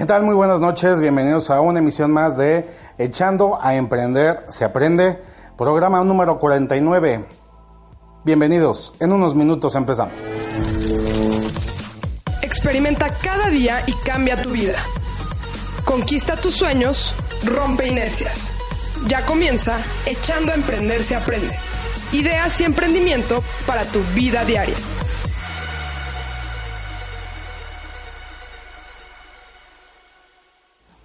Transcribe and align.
¿Qué 0.00 0.06
tal? 0.06 0.22
Muy 0.22 0.34
buenas 0.34 0.60
noches, 0.60 0.98
bienvenidos 0.98 1.50
a 1.50 1.60
una 1.60 1.80
emisión 1.80 2.10
más 2.10 2.34
de 2.34 2.66
Echando 2.96 3.58
a 3.60 3.74
Emprender 3.74 4.46
se 4.48 4.64
aprende, 4.64 5.18
programa 5.58 6.02
número 6.02 6.38
49. 6.38 7.26
Bienvenidos, 8.24 8.94
en 8.98 9.12
unos 9.12 9.34
minutos 9.34 9.74
empezamos. 9.74 10.14
Experimenta 12.40 13.10
cada 13.22 13.50
día 13.50 13.82
y 13.86 13.92
cambia 13.92 14.40
tu 14.40 14.52
vida. 14.52 14.78
Conquista 15.84 16.34
tus 16.36 16.54
sueños, 16.54 17.14
rompe 17.44 17.86
inercias. 17.86 18.52
Ya 19.06 19.26
comienza 19.26 19.80
Echando 20.06 20.52
a 20.52 20.54
Emprender 20.54 21.02
se 21.02 21.14
aprende. 21.14 21.54
Ideas 22.12 22.58
y 22.62 22.64
emprendimiento 22.64 23.44
para 23.66 23.84
tu 23.84 24.00
vida 24.14 24.46
diaria. 24.46 24.76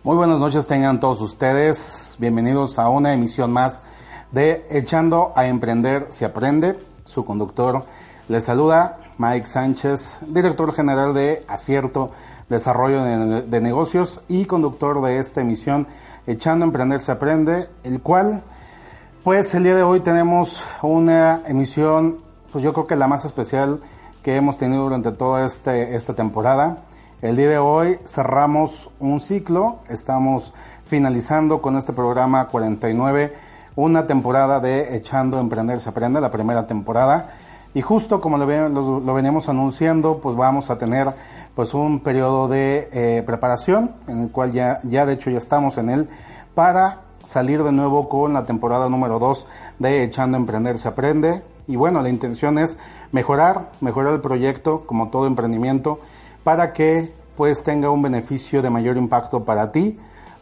Muy 0.05 0.17
buenas 0.17 0.39
noches 0.39 0.67
tengan 0.67 0.99
todos 0.99 1.19
ustedes. 1.19 2.15
Bienvenidos 2.19 2.77
a 2.77 2.89
una 2.89 3.15
emisión 3.15 3.51
más 3.51 3.81
de 4.31 4.63
Echando 4.69 5.33
a 5.35 5.47
Emprender 5.47 6.09
se 6.11 6.25
aprende. 6.25 6.77
Su 7.05 7.25
conductor 7.25 7.85
les 8.27 8.43
saluda 8.43 8.99
Mike 9.17 9.47
Sánchez, 9.47 10.19
director 10.27 10.71
general 10.73 11.15
de 11.15 11.43
Acierto 11.47 12.11
Desarrollo 12.49 13.03
de, 13.03 13.61
Negocios 13.61 14.21
y 14.27 14.45
conductor 14.45 15.01
de 15.01 15.17
esta 15.17 15.41
emisión 15.41 15.87
Echando 16.27 16.65
a 16.65 16.67
Emprender 16.67 17.01
se 17.01 17.11
aprende, 17.11 17.67
el 17.83 17.99
cual 17.99 18.43
pues 19.23 19.55
el 19.55 19.63
día 19.63 19.73
de 19.73 19.81
hoy 19.81 20.01
tenemos 20.01 20.63
una 20.83 21.41
emisión, 21.47 22.19
pues 22.51 22.63
yo 22.63 22.73
creo 22.73 22.85
que 22.85 22.95
la 22.95 23.07
más 23.07 23.25
especial 23.25 23.79
que 24.21 24.35
hemos 24.35 24.59
tenido 24.59 24.83
durante 24.83 25.11
toda 25.11 25.47
este, 25.47 25.95
esta 25.95 26.13
temporada 26.13 26.83
el 27.25 27.37
día 27.37 27.49
de 27.49 27.57
hoy 27.57 27.97
cerramos 28.05 28.91
un 28.99 29.19
ciclo, 29.19 29.79
estamos 29.89 30.53
finalizando 30.85 31.59
con 31.59 31.75
este 31.75 31.91
programa 31.91 32.47
49 32.49 33.33
una 33.75 34.05
temporada 34.05 34.59
de 34.59 34.95
Echando 34.95 35.39
Emprender 35.39 35.79
se 35.79 35.89
aprende, 35.89 36.21
la 36.21 36.29
primera 36.29 36.67
temporada. 36.67 37.31
Y 37.73 37.81
justo 37.81 38.21
como 38.21 38.37
lo, 38.37 38.69
lo, 38.69 39.13
veníamos 39.15 39.49
anunciando, 39.49 40.19
pues 40.19 40.35
vamos 40.35 40.69
a 40.69 40.77
tener 40.77 41.15
pues 41.55 41.73
un 41.73 41.99
periodo 42.01 42.47
de 42.47 42.89
eh, 42.93 43.23
preparación, 43.25 43.89
en 44.07 44.19
el 44.19 44.29
cual 44.29 44.51
ya, 44.51 44.79
ya 44.83 45.07
de 45.07 45.13
hecho 45.13 45.31
ya 45.31 45.39
estamos 45.39 45.79
en 45.79 45.89
él, 45.89 46.07
para 46.53 46.99
salir 47.25 47.63
de 47.63 47.71
nuevo 47.71 48.07
con 48.07 48.33
la 48.33 48.45
temporada 48.45 48.87
número 48.87 49.17
2 49.17 49.47
de 49.79 50.03
Echando 50.03 50.37
Emprender 50.37 50.77
se 50.77 50.89
aprende. 50.89 51.41
Y 51.67 51.75
bueno, 51.75 52.03
la 52.03 52.09
intención 52.09 52.59
es 52.59 52.77
mejorar, 53.11 53.71
mejorar 53.81 54.13
el 54.13 54.21
proyecto 54.21 54.83
como 54.85 55.09
todo 55.09 55.25
emprendimiento 55.25 55.99
para 56.45 56.73
que 56.73 57.11
pues 57.35 57.63
tenga 57.63 57.89
un 57.89 58.01
beneficio 58.01 58.61
de 58.61 58.69
mayor 58.69 58.97
impacto 58.97 59.43
para 59.43 59.71
ti, 59.71 59.99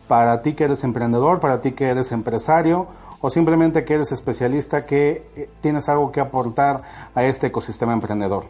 para 0.08 0.42
ti 0.42 0.54
que 0.54 0.66
eres 0.66 0.84
emprendedor, 0.84 1.40
para 1.40 1.62
ti 1.62 1.72
que 1.72 1.90
eres 1.90 2.12
empresario 2.12 2.88
o 3.22 3.30
simplemente 3.30 3.86
que 3.86 3.94
eres 3.94 4.12
especialista 4.12 4.86
que 4.86 5.26
eh, 5.36 5.50
tienes 5.62 5.88
algo 5.88 6.12
que 6.12 6.20
aportar 6.20 6.82
a 7.16 7.24
este 7.24 7.48
ecosistema 7.48 7.94
emprendedor. 7.94 8.46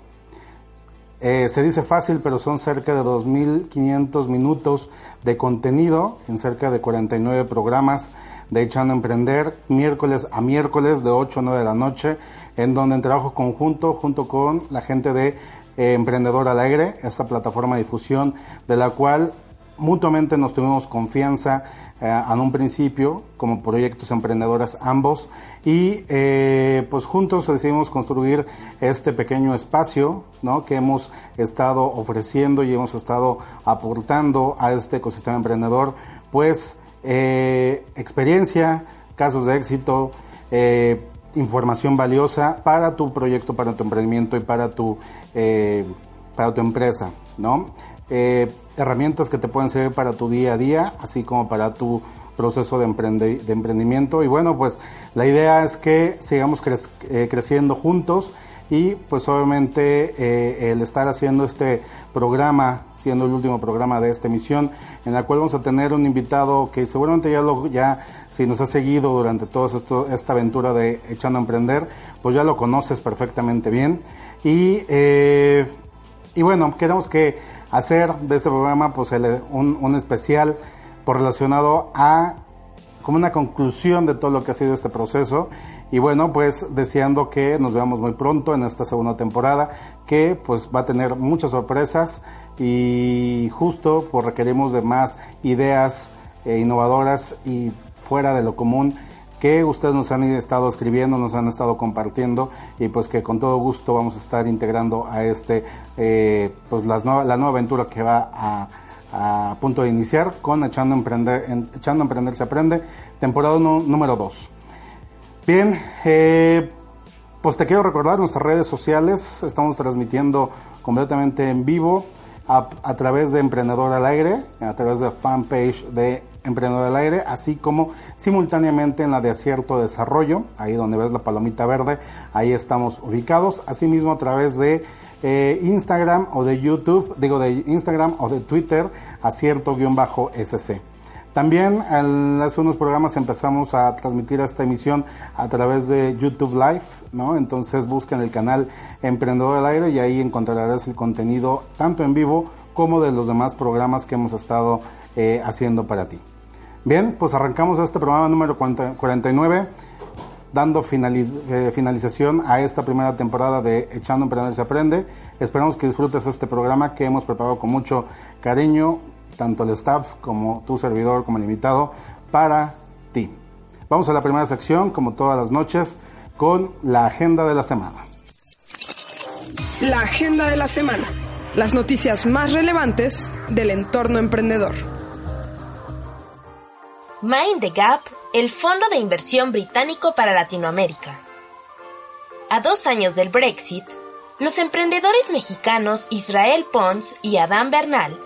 Eh, 1.21 1.47
se 1.47 1.63
dice 1.63 1.83
fácil, 1.83 2.19
pero 2.21 2.37
son 2.37 2.59
cerca 2.59 2.93
de 2.93 3.01
2.500 3.01 4.27
minutos 4.27 4.89
de 5.23 5.37
contenido 5.37 6.17
en 6.27 6.37
cerca 6.37 6.69
de 6.69 6.81
49 6.81 7.45
programas 7.45 8.11
de 8.49 8.63
Echando 8.63 8.93
a 8.93 8.97
Emprender, 8.97 9.57
miércoles 9.69 10.27
a 10.31 10.41
miércoles 10.41 11.03
de 11.03 11.11
8 11.11 11.39
a 11.39 11.43
9 11.43 11.59
de 11.59 11.65
la 11.65 11.75
noche, 11.75 12.17
en 12.57 12.73
donde 12.73 12.95
en 12.95 13.01
trabajo 13.01 13.33
conjunto, 13.33 13.93
junto 13.93 14.27
con 14.27 14.63
la 14.69 14.81
gente 14.81 15.13
de 15.13 15.37
eh, 15.77 15.93
Emprendedor 15.93 16.47
Alegre, 16.47 16.95
esta 17.03 17.25
plataforma 17.25 17.75
de 17.75 17.83
difusión 17.83 18.35
de 18.67 18.77
la 18.77 18.91
cual 18.91 19.33
mutuamente 19.77 20.37
nos 20.37 20.53
tuvimos 20.53 20.85
confianza 20.85 21.63
eh, 21.99 22.21
en 22.31 22.39
un 22.39 22.51
principio 22.51 23.23
como 23.37 23.63
proyectos 23.63 24.11
emprendedores 24.11 24.77
ambos 24.81 25.29
y 25.65 26.03
eh, 26.09 26.87
pues 26.91 27.05
juntos 27.05 27.47
decidimos 27.47 27.89
construir 27.89 28.45
este 28.81 29.13
pequeño 29.13 29.55
espacio 29.55 30.23
¿no? 30.43 30.65
que 30.65 30.75
hemos 30.75 31.11
estado 31.37 31.85
ofreciendo 31.85 32.63
y 32.63 32.73
hemos 32.73 32.93
estado 32.93 33.39
aportando 33.65 34.55
a 34.59 34.73
este 34.73 34.97
ecosistema 34.97 35.37
emprendedor 35.37 35.95
pues 36.31 36.77
experiencia, 37.03 38.85
casos 39.17 39.45
de 39.45 39.57
éxito, 39.57 40.11
información 41.35 41.97
valiosa 41.97 42.57
para 42.63 42.95
tu 42.95 43.13
proyecto, 43.13 43.53
para 43.53 43.73
tu 43.73 43.83
emprendimiento 43.83 44.37
y 44.37 44.41
para 44.41 44.71
tu, 44.71 44.97
eh, 45.33 45.85
para 46.35 46.53
tu 46.53 46.61
empresa, 46.61 47.11
¿no? 47.37 47.67
Eh, 48.09 48.51
herramientas 48.77 49.29
que 49.29 49.37
te 49.37 49.47
pueden 49.47 49.69
servir 49.69 49.91
para 49.91 50.13
tu 50.13 50.29
día 50.29 50.53
a 50.53 50.57
día, 50.57 50.93
así 51.01 51.23
como 51.23 51.47
para 51.47 51.73
tu 51.73 52.01
proceso 52.37 52.79
de, 52.79 52.87
de 52.87 53.53
emprendimiento. 53.53 54.23
Y 54.23 54.27
bueno, 54.27 54.57
pues 54.57 54.79
la 55.15 55.25
idea 55.25 55.63
es 55.63 55.77
que 55.77 56.17
sigamos 56.19 56.61
eh, 57.09 57.27
creciendo 57.29 57.75
juntos 57.75 58.31
y 58.69 58.95
pues 58.95 59.27
obviamente 59.27 60.71
el 60.71 60.81
estar 60.81 61.07
haciendo 61.07 61.43
este 61.43 61.81
programa, 62.13 62.83
siendo 62.95 63.25
el 63.25 63.31
último 63.31 63.59
programa 63.59 63.99
de 63.99 64.09
esta 64.09 64.27
emisión, 64.27 64.71
en 65.05 65.13
la 65.13 65.23
cual 65.23 65.39
vamos 65.39 65.53
a 65.53 65.61
tener 65.61 65.93
un 65.93 66.05
invitado 66.05 66.71
que 66.71 66.87
seguramente 66.87 67.29
ya 67.29 67.41
lo 67.41 67.67
ya 67.67 67.99
si 68.35 68.47
nos 68.47 68.59
has 68.61 68.69
seguido 68.69 69.11
durante 69.11 69.45
toda 69.45 69.69
esta 70.13 70.33
aventura 70.33 70.73
de 70.73 70.99
Echando 71.09 71.39
a 71.39 71.41
Emprender, 71.41 71.87
pues 72.21 72.35
ya 72.35 72.43
lo 72.43 72.57
conoces 72.57 72.99
perfectamente 72.99 73.69
bien. 73.69 74.01
Y, 74.43 74.83
eh, 74.87 75.67
y 76.35 76.41
bueno, 76.41 76.75
queremos 76.77 77.07
que 77.07 77.37
hacer 77.71 78.13
de 78.15 78.35
este 78.35 78.49
programa 78.49 78.93
pues 78.93 79.11
un, 79.51 79.77
un 79.79 79.95
especial 79.95 80.57
por 81.05 81.17
relacionado 81.17 81.91
a 81.93 82.35
como 83.01 83.17
una 83.17 83.31
conclusión 83.31 84.05
de 84.05 84.15
todo 84.15 84.31
lo 84.31 84.43
que 84.43 84.51
ha 84.51 84.53
sido 84.53 84.73
este 84.73 84.89
proceso 84.89 85.49
y 85.91 85.99
bueno 85.99 86.31
pues 86.31 86.73
deseando 86.73 87.29
que 87.29 87.59
nos 87.59 87.73
veamos 87.73 87.99
muy 87.99 88.13
pronto 88.13 88.53
en 88.53 88.63
esta 88.63 88.85
segunda 88.85 89.17
temporada 89.17 89.69
que 90.07 90.39
pues 90.41 90.69
va 90.73 90.81
a 90.81 90.85
tener 90.85 91.15
muchas 91.15 91.51
sorpresas 91.51 92.21
y 92.57 93.49
justo 93.51 94.07
pues 94.09 94.25
requerimos 94.25 94.71
de 94.71 94.81
más 94.81 95.17
ideas 95.43 96.09
eh, 96.45 96.59
innovadoras 96.59 97.35
y 97.45 97.71
fuera 98.03 98.33
de 98.33 98.43
lo 98.43 98.55
común 98.55 98.95
que 99.43 99.61
ustedes 99.65 99.93
nos 99.93 100.09
han 100.13 100.23
estado 100.23 100.69
escribiendo, 100.69 101.17
nos 101.17 101.33
han 101.33 101.49
estado 101.49 101.75
compartiendo 101.75 102.49
y 102.79 102.87
pues 102.87 103.09
que 103.09 103.21
con 103.21 103.41
todo 103.41 103.57
gusto 103.57 103.93
vamos 103.93 104.15
a 104.15 104.19
estar 104.19 104.47
integrando 104.47 105.05
a 105.05 105.25
este, 105.25 105.65
eh, 105.97 106.49
pues 106.69 106.85
las 106.85 107.03
la 107.03 107.35
nueva 107.35 107.49
aventura 107.49 107.87
que 107.87 108.01
va 108.01 108.29
a, 108.33 109.57
punto 109.59 109.81
de 109.81 109.89
iniciar 109.89 110.35
con 110.41 110.63
Echando 110.63 110.95
a 110.95 110.97
Emprender, 110.97 111.45
Echando 111.75 112.03
Emprender 112.03 112.37
se 112.37 112.43
aprende, 112.43 112.83
temporada 113.19 113.59
número 113.59 114.15
2. 114.15 114.49
Bien, 115.45 115.77
eh, 116.05 116.71
pues 117.41 117.57
te 117.57 117.65
quiero 117.65 117.83
recordar 117.83 118.19
nuestras 118.19 118.43
redes 118.43 118.65
sociales, 118.65 119.43
estamos 119.43 119.75
transmitiendo 119.75 120.51
completamente 120.81 121.49
en 121.49 121.65
vivo 121.65 122.05
a, 122.47 122.69
a 122.81 122.95
través 122.95 123.33
de 123.33 123.41
Emprendedor 123.41 123.91
al 123.91 124.05
Aire, 124.05 124.41
a 124.61 124.73
través 124.73 125.01
de 125.01 125.11
fanpage 125.11 125.83
de 125.87 126.23
Emprendedor 126.43 126.85
del 126.85 126.95
Aire, 126.95 127.23
así 127.25 127.55
como 127.55 127.91
simultáneamente 128.15 129.03
en 129.03 129.11
la 129.11 129.21
de 129.21 129.29
Acierto 129.29 129.79
Desarrollo, 129.79 130.43
ahí 130.57 130.73
donde 130.73 130.97
ves 130.97 131.11
la 131.11 131.19
palomita 131.19 131.65
verde, 131.65 131.99
ahí 132.33 132.51
estamos 132.51 132.99
ubicados, 133.01 133.63
asimismo 133.65 134.11
a 134.11 134.17
través 134.17 134.57
de 134.57 134.83
eh, 135.23 135.59
Instagram 135.63 136.27
o 136.33 136.43
de 136.43 136.59
YouTube, 136.59 137.15
digo 137.17 137.39
de 137.39 137.63
Instagram 137.65 138.15
o 138.19 138.29
de 138.29 138.41
Twitter, 138.41 138.87
acierto-sc. 139.21 140.81
También 141.33 141.81
hace 141.81 142.61
unos 142.61 142.75
programas 142.75 143.17
empezamos 143.17 143.73
a 143.73 143.95
transmitir 143.95 144.39
esta 144.39 144.63
emisión 144.63 145.03
a 145.35 145.47
través 145.47 145.87
de 145.87 146.15
YouTube 146.19 146.53
Live, 146.53 146.83
¿no? 147.11 147.37
Entonces 147.37 147.87
busquen 147.87 148.21
el 148.21 148.29
canal 148.29 148.67
Emprendedor 149.01 149.55
del 149.55 149.65
Aire 149.65 149.89
y 149.89 149.97
ahí 149.97 150.21
encontrarás 150.21 150.87
el 150.87 150.93
contenido 150.93 151.63
tanto 151.75 152.03
en 152.03 152.13
vivo 152.13 152.51
como 152.75 153.01
de 153.01 153.11
los 153.11 153.25
demás 153.27 153.55
programas 153.55 154.05
que 154.05 154.13
hemos 154.13 154.33
estado 154.33 154.81
eh, 155.15 155.41
haciendo 155.43 155.85
para 155.87 156.07
ti. 156.07 156.19
Bien, 156.85 157.15
pues 157.17 157.33
arrancamos 157.33 157.79
este 157.79 157.97
programa 157.97 158.27
número 158.27 158.57
49, 158.57 159.67
dando 160.51 160.83
eh, 160.91 161.71
finalización 161.73 162.43
a 162.45 162.59
esta 162.59 162.83
primera 162.83 163.15
temporada 163.15 163.61
de 163.61 163.87
Echando 163.93 164.25
Emprender 164.25 164.53
se 164.53 164.61
Aprende. 164.61 165.05
Esperamos 165.39 165.77
que 165.77 165.87
disfrutes 165.87 166.27
este 166.27 166.45
programa 166.45 166.93
que 166.93 167.05
hemos 167.05 167.23
preparado 167.23 167.57
con 167.57 167.69
mucho 167.69 168.05
cariño, 168.41 168.99
tanto 169.37 169.63
el 169.63 169.69
staff 169.69 170.15
como 170.19 170.61
tu 170.67 170.77
servidor, 170.77 171.23
como 171.23 171.37
el 171.37 171.45
invitado, 171.45 171.93
para 172.31 172.73
ti. 173.13 173.31
Vamos 173.87 174.09
a 174.09 174.13
la 174.13 174.21
primera 174.21 174.45
sección, 174.45 174.89
como 174.89 175.13
todas 175.13 175.37
las 175.37 175.51
noches, 175.51 175.97
con 176.35 176.71
la 176.83 177.05
agenda 177.05 177.45
de 177.45 177.55
la 177.55 177.63
semana. 177.63 178.01
La 179.79 180.01
agenda 180.01 180.49
de 180.49 180.57
la 180.57 180.67
semana. 180.67 181.07
Las 181.55 181.73
noticias 181.73 182.25
más 182.25 182.51
relevantes 182.51 183.31
del 183.47 183.69
entorno 183.69 184.19
emprendedor. 184.19 184.92
Mind 187.25 187.61
the 187.61 187.69
Gap, 187.69 188.01
el 188.33 188.49
fondo 188.49 188.89
de 188.89 188.97
inversión 188.97 189.53
británico 189.53 190.13
para 190.13 190.33
Latinoamérica. 190.33 191.21
A 192.49 192.59
dos 192.59 192.85
años 192.85 193.15
del 193.15 193.29
Brexit, 193.29 193.85
los 194.39 194.57
emprendedores 194.57 195.29
mexicanos 195.29 196.07
Israel 196.09 196.65
Pons 196.69 197.15
y 197.21 197.37
Adán 197.37 197.71
Bernal 197.71 198.19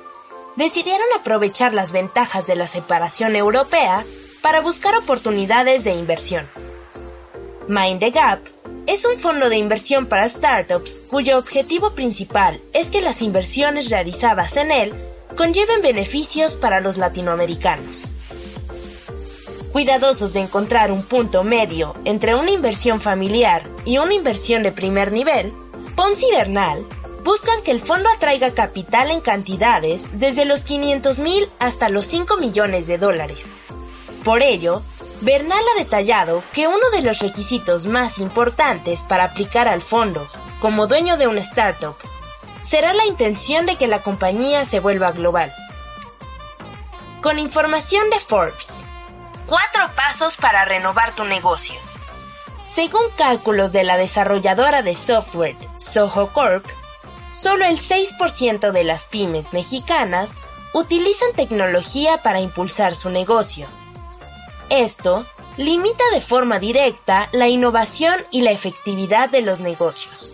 decidieron 0.55 1.05
aprovechar 1.15 1.75
las 1.75 1.91
ventajas 1.91 2.47
de 2.47 2.55
la 2.55 2.65
separación 2.65 3.35
europea 3.35 4.03
para 4.41 4.61
buscar 4.61 4.97
oportunidades 4.97 5.83
de 5.83 5.91
inversión. 5.91 6.49
Mind 7.67 7.99
the 7.99 8.09
Gap 8.09 8.39
es 8.88 9.05
un 9.05 9.15
fondo 9.19 9.47
de 9.49 9.57
inversión 9.57 10.07
para 10.07 10.27
startups 10.27 11.01
cuyo 11.07 11.38
objetivo 11.38 11.94
principal 11.94 12.59
es 12.73 12.89
que 12.89 13.01
las 13.01 13.21
inversiones 13.21 13.91
realizadas 13.91 14.57
en 14.57 14.71
él 14.71 14.95
conlleven 15.35 15.83
beneficios 15.83 16.55
para 16.55 16.79
los 16.79 16.97
latinoamericanos. 16.97 18.09
Cuidadosos 19.71 20.33
de 20.33 20.41
encontrar 20.41 20.91
un 20.91 21.03
punto 21.03 21.43
medio 21.43 21.95
entre 22.05 22.35
una 22.35 22.51
inversión 22.51 22.99
familiar 22.99 23.63
y 23.85 23.97
una 23.97 24.13
inversión 24.13 24.63
de 24.63 24.71
primer 24.71 25.11
nivel, 25.11 25.53
Ponzi 25.95 26.27
Bernal 26.31 26.85
buscan 27.23 27.61
que 27.61 27.71
el 27.71 27.81
fondo 27.81 28.09
atraiga 28.09 28.53
capital 28.53 29.11
en 29.11 29.19
cantidades 29.19 30.19
desde 30.19 30.45
los 30.45 30.61
500 30.61 31.19
mil 31.19 31.49
hasta 31.59 31.89
los 31.89 32.05
5 32.05 32.37
millones 32.37 32.87
de 32.87 32.97
dólares. 32.97 33.55
Por 34.23 34.41
ello, 34.41 34.81
Bernal 35.21 35.63
ha 35.73 35.79
detallado 35.79 36.43
que 36.53 36.67
uno 36.67 36.89
de 36.91 37.01
los 37.01 37.19
requisitos 37.19 37.87
más 37.87 38.19
importantes 38.19 39.01
para 39.01 39.25
aplicar 39.25 39.67
al 39.67 39.81
fondo 39.81 40.27
como 40.61 40.87
dueño 40.87 41.17
de 41.17 41.27
una 41.27 41.41
startup 41.41 41.95
será 42.61 42.93
la 42.93 43.05
intención 43.05 43.65
de 43.65 43.75
que 43.75 43.87
la 43.87 44.01
compañía 44.01 44.65
se 44.65 44.79
vuelva 44.79 45.11
global. 45.11 45.53
Con 47.21 47.39
información 47.39 48.09
de 48.09 48.19
Forbes, 48.19 48.83
cuatro 49.47 49.89
pasos 49.95 50.38
para 50.38 50.65
renovar 50.65 51.15
tu 51.15 51.23
negocio. 51.23 51.75
Según 52.67 53.09
cálculos 53.17 53.71
de 53.71 53.83
la 53.83 53.97
desarrolladora 53.97 54.83
de 54.83 54.94
software 54.94 55.55
Soho 55.77 56.31
Corp, 56.33 56.65
solo 57.31 57.65
el 57.65 57.79
6% 57.79 58.71
de 58.71 58.83
las 58.83 59.05
pymes 59.05 59.53
mexicanas 59.53 60.38
utilizan 60.73 61.33
tecnología 61.35 62.21
para 62.21 62.41
impulsar 62.41 62.94
su 62.94 63.09
negocio. 63.09 63.67
Esto 64.69 65.25
limita 65.55 66.03
de 66.13 66.21
forma 66.21 66.59
directa 66.59 67.29
la 67.31 67.47
innovación 67.47 68.15
y 68.31 68.41
la 68.41 68.51
efectividad 68.51 69.29
de 69.29 69.41
los 69.41 69.61
negocios. 69.61 70.33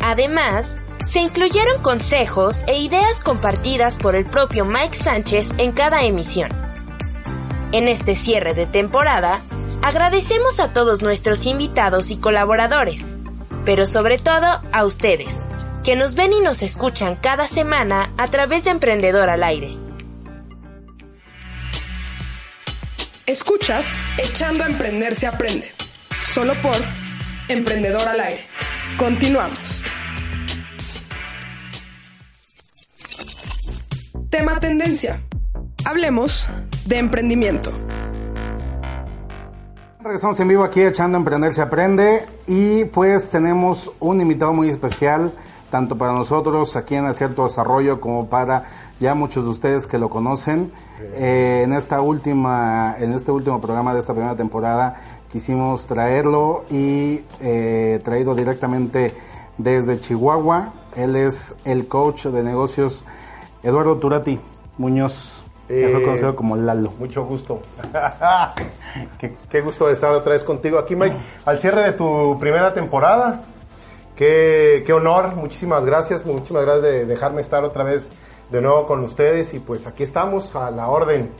Además, 0.00 0.78
se 1.04 1.20
incluyeron 1.20 1.82
consejos 1.82 2.62
e 2.66 2.78
ideas 2.78 3.20
compartidas 3.20 3.98
por 3.98 4.16
el 4.16 4.24
propio 4.24 4.64
Mike 4.64 4.96
Sánchez 4.96 5.52
en 5.58 5.72
cada 5.72 6.02
emisión. 6.02 6.50
En 7.72 7.88
este 7.88 8.14
cierre 8.14 8.54
de 8.54 8.66
temporada, 8.66 9.40
agradecemos 9.82 10.60
a 10.60 10.72
todos 10.72 11.02
nuestros 11.02 11.46
invitados 11.46 12.10
y 12.10 12.18
colaboradores, 12.18 13.12
pero 13.64 13.86
sobre 13.86 14.18
todo 14.18 14.62
a 14.72 14.84
ustedes, 14.84 15.44
que 15.84 15.96
nos 15.96 16.14
ven 16.14 16.32
y 16.32 16.40
nos 16.40 16.62
escuchan 16.62 17.16
cada 17.16 17.46
semana 17.46 18.10
a 18.16 18.28
través 18.28 18.64
de 18.64 18.70
Emprendedor 18.70 19.28
al 19.28 19.42
Aire. 19.42 19.76
Escuchas 23.26 24.02
Echando 24.16 24.64
a 24.64 24.66
Emprender 24.66 25.14
se 25.14 25.26
aprende, 25.26 25.72
solo 26.18 26.54
por 26.62 26.76
Emprendedor 27.48 28.08
al 28.08 28.20
Aire. 28.20 28.46
Continuamos. 28.96 29.82
Tema 34.30 34.60
tendencia. 34.60 35.22
Hablemos 35.86 36.50
de 36.86 36.98
emprendimiento. 36.98 37.70
Regresamos 40.02 40.38
en 40.40 40.48
vivo 40.48 40.64
aquí 40.64 40.82
echando 40.82 41.16
Emprender 41.16 41.54
se 41.54 41.62
aprende 41.62 42.26
y 42.46 42.84
pues 42.84 43.30
tenemos 43.30 43.90
un 44.00 44.20
invitado 44.20 44.52
muy 44.52 44.68
especial 44.68 45.32
tanto 45.70 45.96
para 45.96 46.12
nosotros 46.12 46.76
aquí 46.76 46.94
en 46.94 47.06
Acierto 47.06 47.44
Desarrollo 47.44 48.02
como 48.02 48.28
para 48.28 48.64
ya 49.00 49.14
muchos 49.14 49.44
de 49.44 49.50
ustedes 49.50 49.86
que 49.86 49.98
lo 49.98 50.10
conocen. 50.10 50.72
Eh, 51.14 51.62
en 51.64 51.72
esta 51.72 52.02
última, 52.02 52.96
en 52.98 53.14
este 53.14 53.32
último 53.32 53.62
programa 53.62 53.94
de 53.94 54.00
esta 54.00 54.12
primera 54.12 54.36
temporada 54.36 54.96
quisimos 55.32 55.86
traerlo 55.86 56.66
y 56.70 57.22
eh, 57.40 57.98
traído 58.04 58.34
directamente 58.34 59.14
desde 59.56 59.98
Chihuahua. 59.98 60.74
Él 60.96 61.16
es 61.16 61.54
el 61.64 61.88
coach 61.88 62.26
de 62.26 62.42
negocios 62.42 63.04
Eduardo 63.62 63.96
Turati 63.98 64.38
Muñoz. 64.78 65.42
Mejor 65.68 66.02
conocido 66.02 66.34
como 66.36 66.56
Lalo. 66.56 66.92
Mucho 66.98 67.24
gusto. 67.24 67.60
qué, 69.18 69.36
qué 69.50 69.60
gusto 69.60 69.86
de 69.86 69.92
estar 69.92 70.12
otra 70.12 70.32
vez 70.32 70.42
contigo 70.44 70.78
aquí, 70.78 70.96
Mike. 70.96 71.16
Al 71.44 71.58
cierre 71.58 71.82
de 71.82 71.92
tu 71.92 72.36
primera 72.40 72.72
temporada. 72.72 73.42
Qué, 74.16 74.82
qué 74.84 74.92
honor, 74.92 75.36
muchísimas 75.36 75.84
gracias, 75.84 76.26
muchísimas 76.26 76.64
gracias 76.64 76.82
de 76.82 77.06
dejarme 77.06 77.40
estar 77.40 77.62
otra 77.62 77.84
vez 77.84 78.08
de 78.50 78.60
nuevo 78.60 78.84
con 78.84 79.04
ustedes 79.04 79.54
y 79.54 79.60
pues 79.60 79.86
aquí 79.86 80.02
estamos 80.02 80.56
a 80.56 80.72
la 80.72 80.88
orden. 80.88 81.30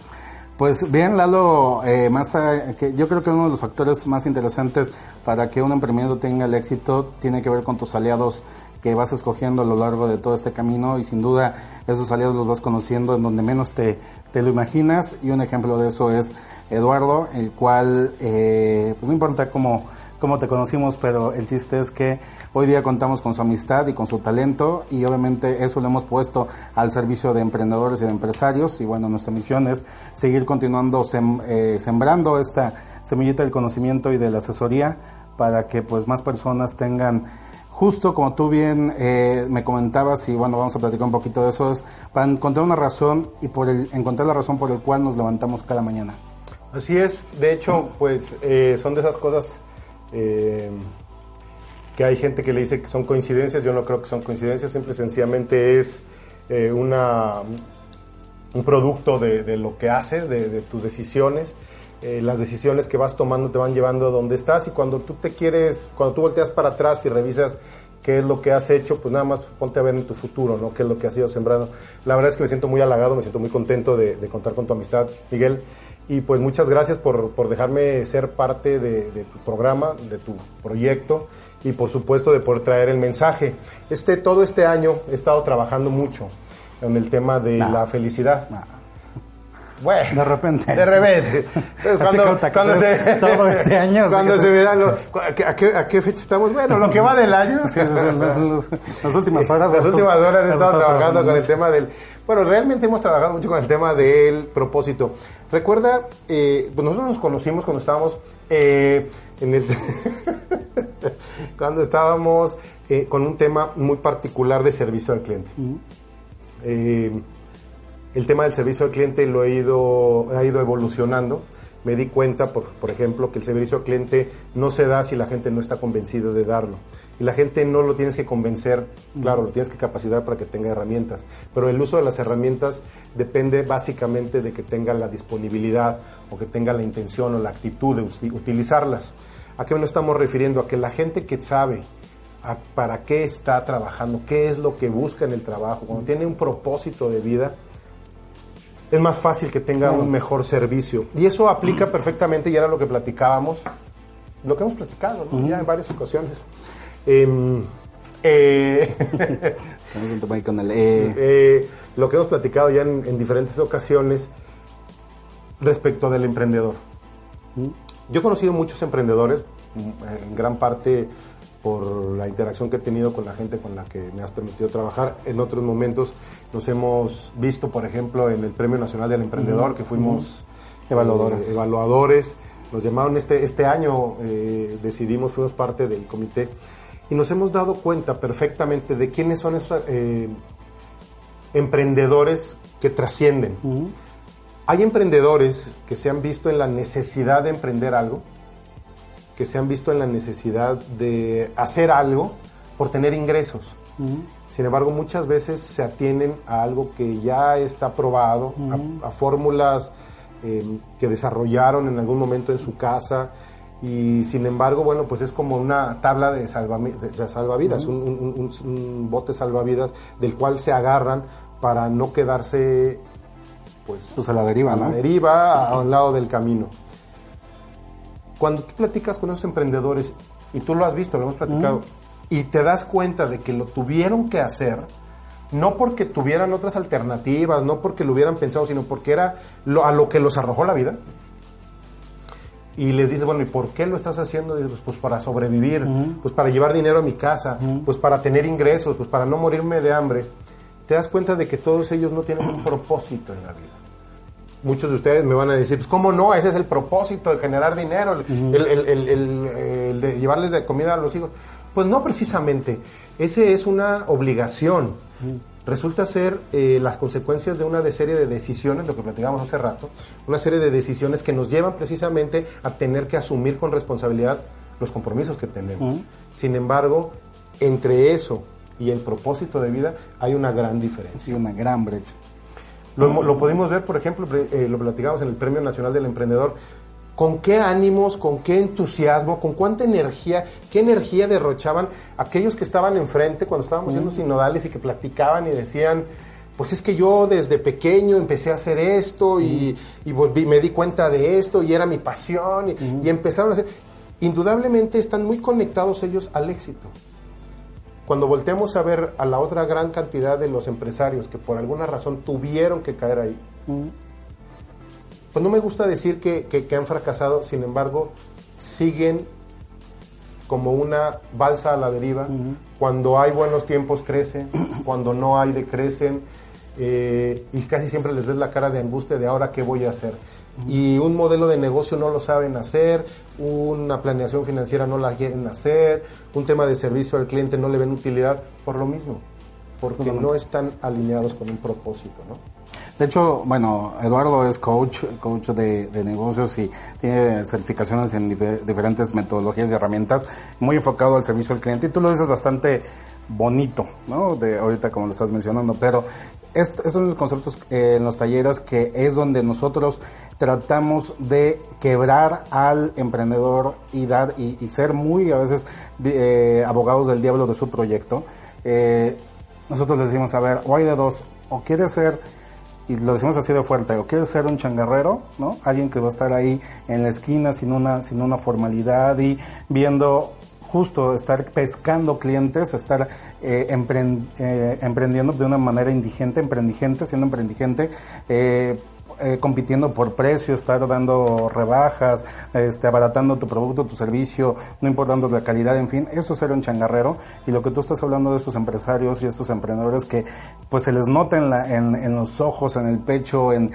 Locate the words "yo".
2.94-3.08, 53.62-53.72, 168.10-168.20, 296.96-297.28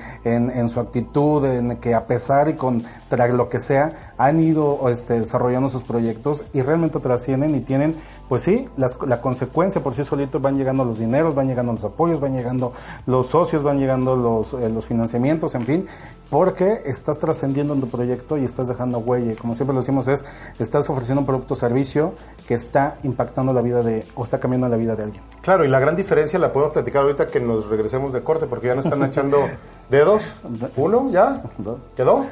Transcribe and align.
su 0.70 0.80
actitud, 0.80 1.46
en 1.46 1.78
que 1.78 1.94
a 1.94 2.06
pesar 2.06 2.50
y 2.50 2.54
contra 2.54 3.28
lo 3.28 3.50
que 3.50 3.60
sea, 3.60 4.14
han 4.18 4.40
ido 4.42 4.90
este, 4.90 5.20
desarrollando 5.20 5.70
sus 5.70 5.84
proyectos 5.84 6.44
y 6.54 6.62
realmente 6.62 7.00
trascienden 7.00 7.56
y 7.56 7.62
tienen 7.62 7.96
pues 8.34 8.42
sí, 8.42 8.68
la 8.78 9.22
consecuencia 9.22 9.84
por 9.84 9.94
sí 9.94 10.04
solito 10.04 10.40
van 10.40 10.58
llegando 10.58 10.84
los 10.84 10.98
dineros, 10.98 11.36
van 11.36 11.48
llegando 11.48 11.72
los 11.74 11.84
apoyos, 11.84 12.20
van 12.20 12.34
llegando 12.34 12.74
los 13.06 13.28
socios, 13.28 13.62
van 13.62 13.78
llegando 13.78 14.16
los, 14.16 14.60
eh, 14.60 14.70
los 14.70 14.88
financiamientos, 14.88 15.54
en 15.54 15.68
fin, 15.68 15.86
porque 16.32 16.82
estás 16.86 17.20
trascendiendo 17.20 17.76
en 17.76 17.82
tu 17.82 17.90
proyecto 17.90 18.36
y 18.40 18.44
estás 18.44 18.68
dejando 18.68 18.98
huella. 18.98 19.36
Como 19.40 19.56
siempre 19.56 19.76
lo 19.76 19.82
decimos, 19.82 20.08
es 20.08 20.26
estás 20.58 20.90
ofreciendo 20.90 21.20
un 21.20 21.28
producto 21.28 21.54
o 21.54 21.58
servicio 21.58 22.16
que 22.48 22.56
está 22.56 22.98
impactando 23.04 23.54
la 23.54 23.62
vida 23.62 23.84
de, 23.84 24.04
o 24.16 24.24
está 24.24 24.40
cambiando 24.40 24.68
la 24.68 24.78
vida 24.78 24.96
de 24.96 25.04
alguien. 25.04 25.24
Claro, 25.44 25.64
y 25.64 25.68
la 25.68 25.80
gran 25.80 25.96
diferencia 25.96 26.40
la 26.40 26.52
podemos 26.52 26.74
platicar 26.74 27.04
ahorita 27.04 27.28
que 27.28 27.40
nos 27.40 27.70
regresemos 27.70 28.14
de 28.14 28.22
corte, 28.22 28.48
porque 28.48 28.66
ya 28.66 28.74
nos 28.74 28.86
están 28.86 29.04
echando 29.06 29.48
dedos. 29.92 30.24
¿Uno 30.76 31.12
ya? 31.12 31.44
¿Quedó? 31.96 32.26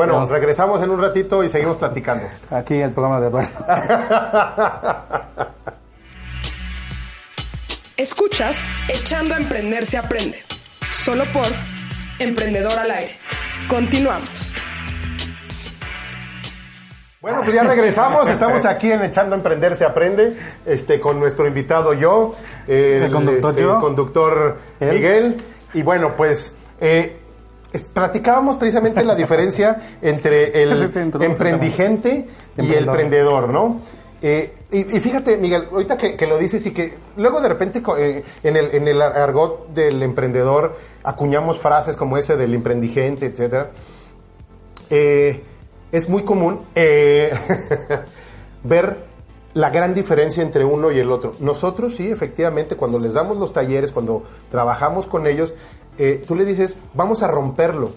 Bueno, 0.00 0.24
regresamos 0.24 0.82
en 0.82 0.88
un 0.88 0.98
ratito 0.98 1.44
y 1.44 1.50
seguimos 1.50 1.76
platicando. 1.76 2.26
Aquí 2.50 2.76
el 2.76 2.90
programa 2.90 3.20
de 3.20 3.26
Eduardo. 3.26 3.50
Escuchas 7.98 8.72
Echando 8.88 9.34
a 9.34 9.36
Emprender 9.36 9.84
se 9.84 9.98
aprende. 9.98 10.42
Solo 10.90 11.24
por 11.34 11.44
Emprendedor 12.18 12.78
al 12.78 12.90
aire. 12.90 13.18
Continuamos. 13.68 14.50
Bueno, 17.20 17.42
pues 17.42 17.54
ya 17.54 17.64
regresamos. 17.64 18.26
Estamos 18.30 18.64
aquí 18.64 18.90
en 18.90 19.02
Echando 19.02 19.34
a 19.34 19.36
Emprender 19.36 19.76
se 19.76 19.84
aprende. 19.84 20.34
Este, 20.64 20.98
con 20.98 21.20
nuestro 21.20 21.46
invitado 21.46 21.92
yo, 21.92 22.36
el, 22.66 23.12
conductor, 23.12 23.50
este, 23.50 23.66
conductor 23.78 24.56
Miguel. 24.80 25.42
Y 25.74 25.82
bueno, 25.82 26.14
pues 26.16 26.54
eh, 26.80 27.19
platicábamos 27.92 28.56
precisamente 28.56 29.04
la 29.04 29.14
diferencia 29.14 29.76
entre 30.02 30.62
el 30.62 30.72
emprendigente 31.20 32.26
y 32.56 32.72
el 32.72 32.88
emprendedor, 32.88 33.48
¿no? 33.48 33.80
Eh, 34.22 34.52
y, 34.70 34.84
fíjate, 34.84 35.38
Miguel, 35.38 35.68
ahorita 35.72 35.96
que, 35.96 36.26
lo 36.26 36.36
dices 36.36 36.64
y 36.66 36.72
que 36.72 36.94
luego 37.16 37.40
de 37.40 37.48
repente 37.48 37.82
eh, 37.98 38.22
en, 38.42 38.56
el, 38.56 38.74
en 38.74 38.86
el 38.86 39.00
argot 39.00 39.68
del 39.72 40.02
emprendedor 40.02 40.76
acuñamos 41.02 41.58
frases 41.58 41.96
como 41.96 42.18
ese 42.18 42.36
del 42.36 42.54
emprendigente, 42.54 43.26
etcétera. 43.26 43.70
Eh, 44.90 45.42
es 45.90 46.08
muy 46.08 46.22
común 46.22 46.60
ver 48.62 49.10
la 49.54 49.70
gran 49.70 49.94
diferencia 49.94 50.42
entre 50.42 50.64
uno 50.64 50.92
y 50.92 50.98
el 50.98 51.10
otro. 51.10 51.34
Nosotros 51.40 51.96
sí, 51.96 52.10
efectivamente, 52.10 52.76
cuando 52.76 52.98
les 52.98 53.14
damos 53.14 53.38
los 53.38 53.52
talleres, 53.52 53.90
cuando 53.90 54.22
trabajamos 54.50 55.06
con 55.06 55.26
ellos, 55.26 55.54
eh, 56.02 56.24
tú 56.26 56.34
le 56.34 56.46
dices, 56.46 56.76
vamos 56.94 57.22
a 57.22 57.28
romperlo. 57.28 57.90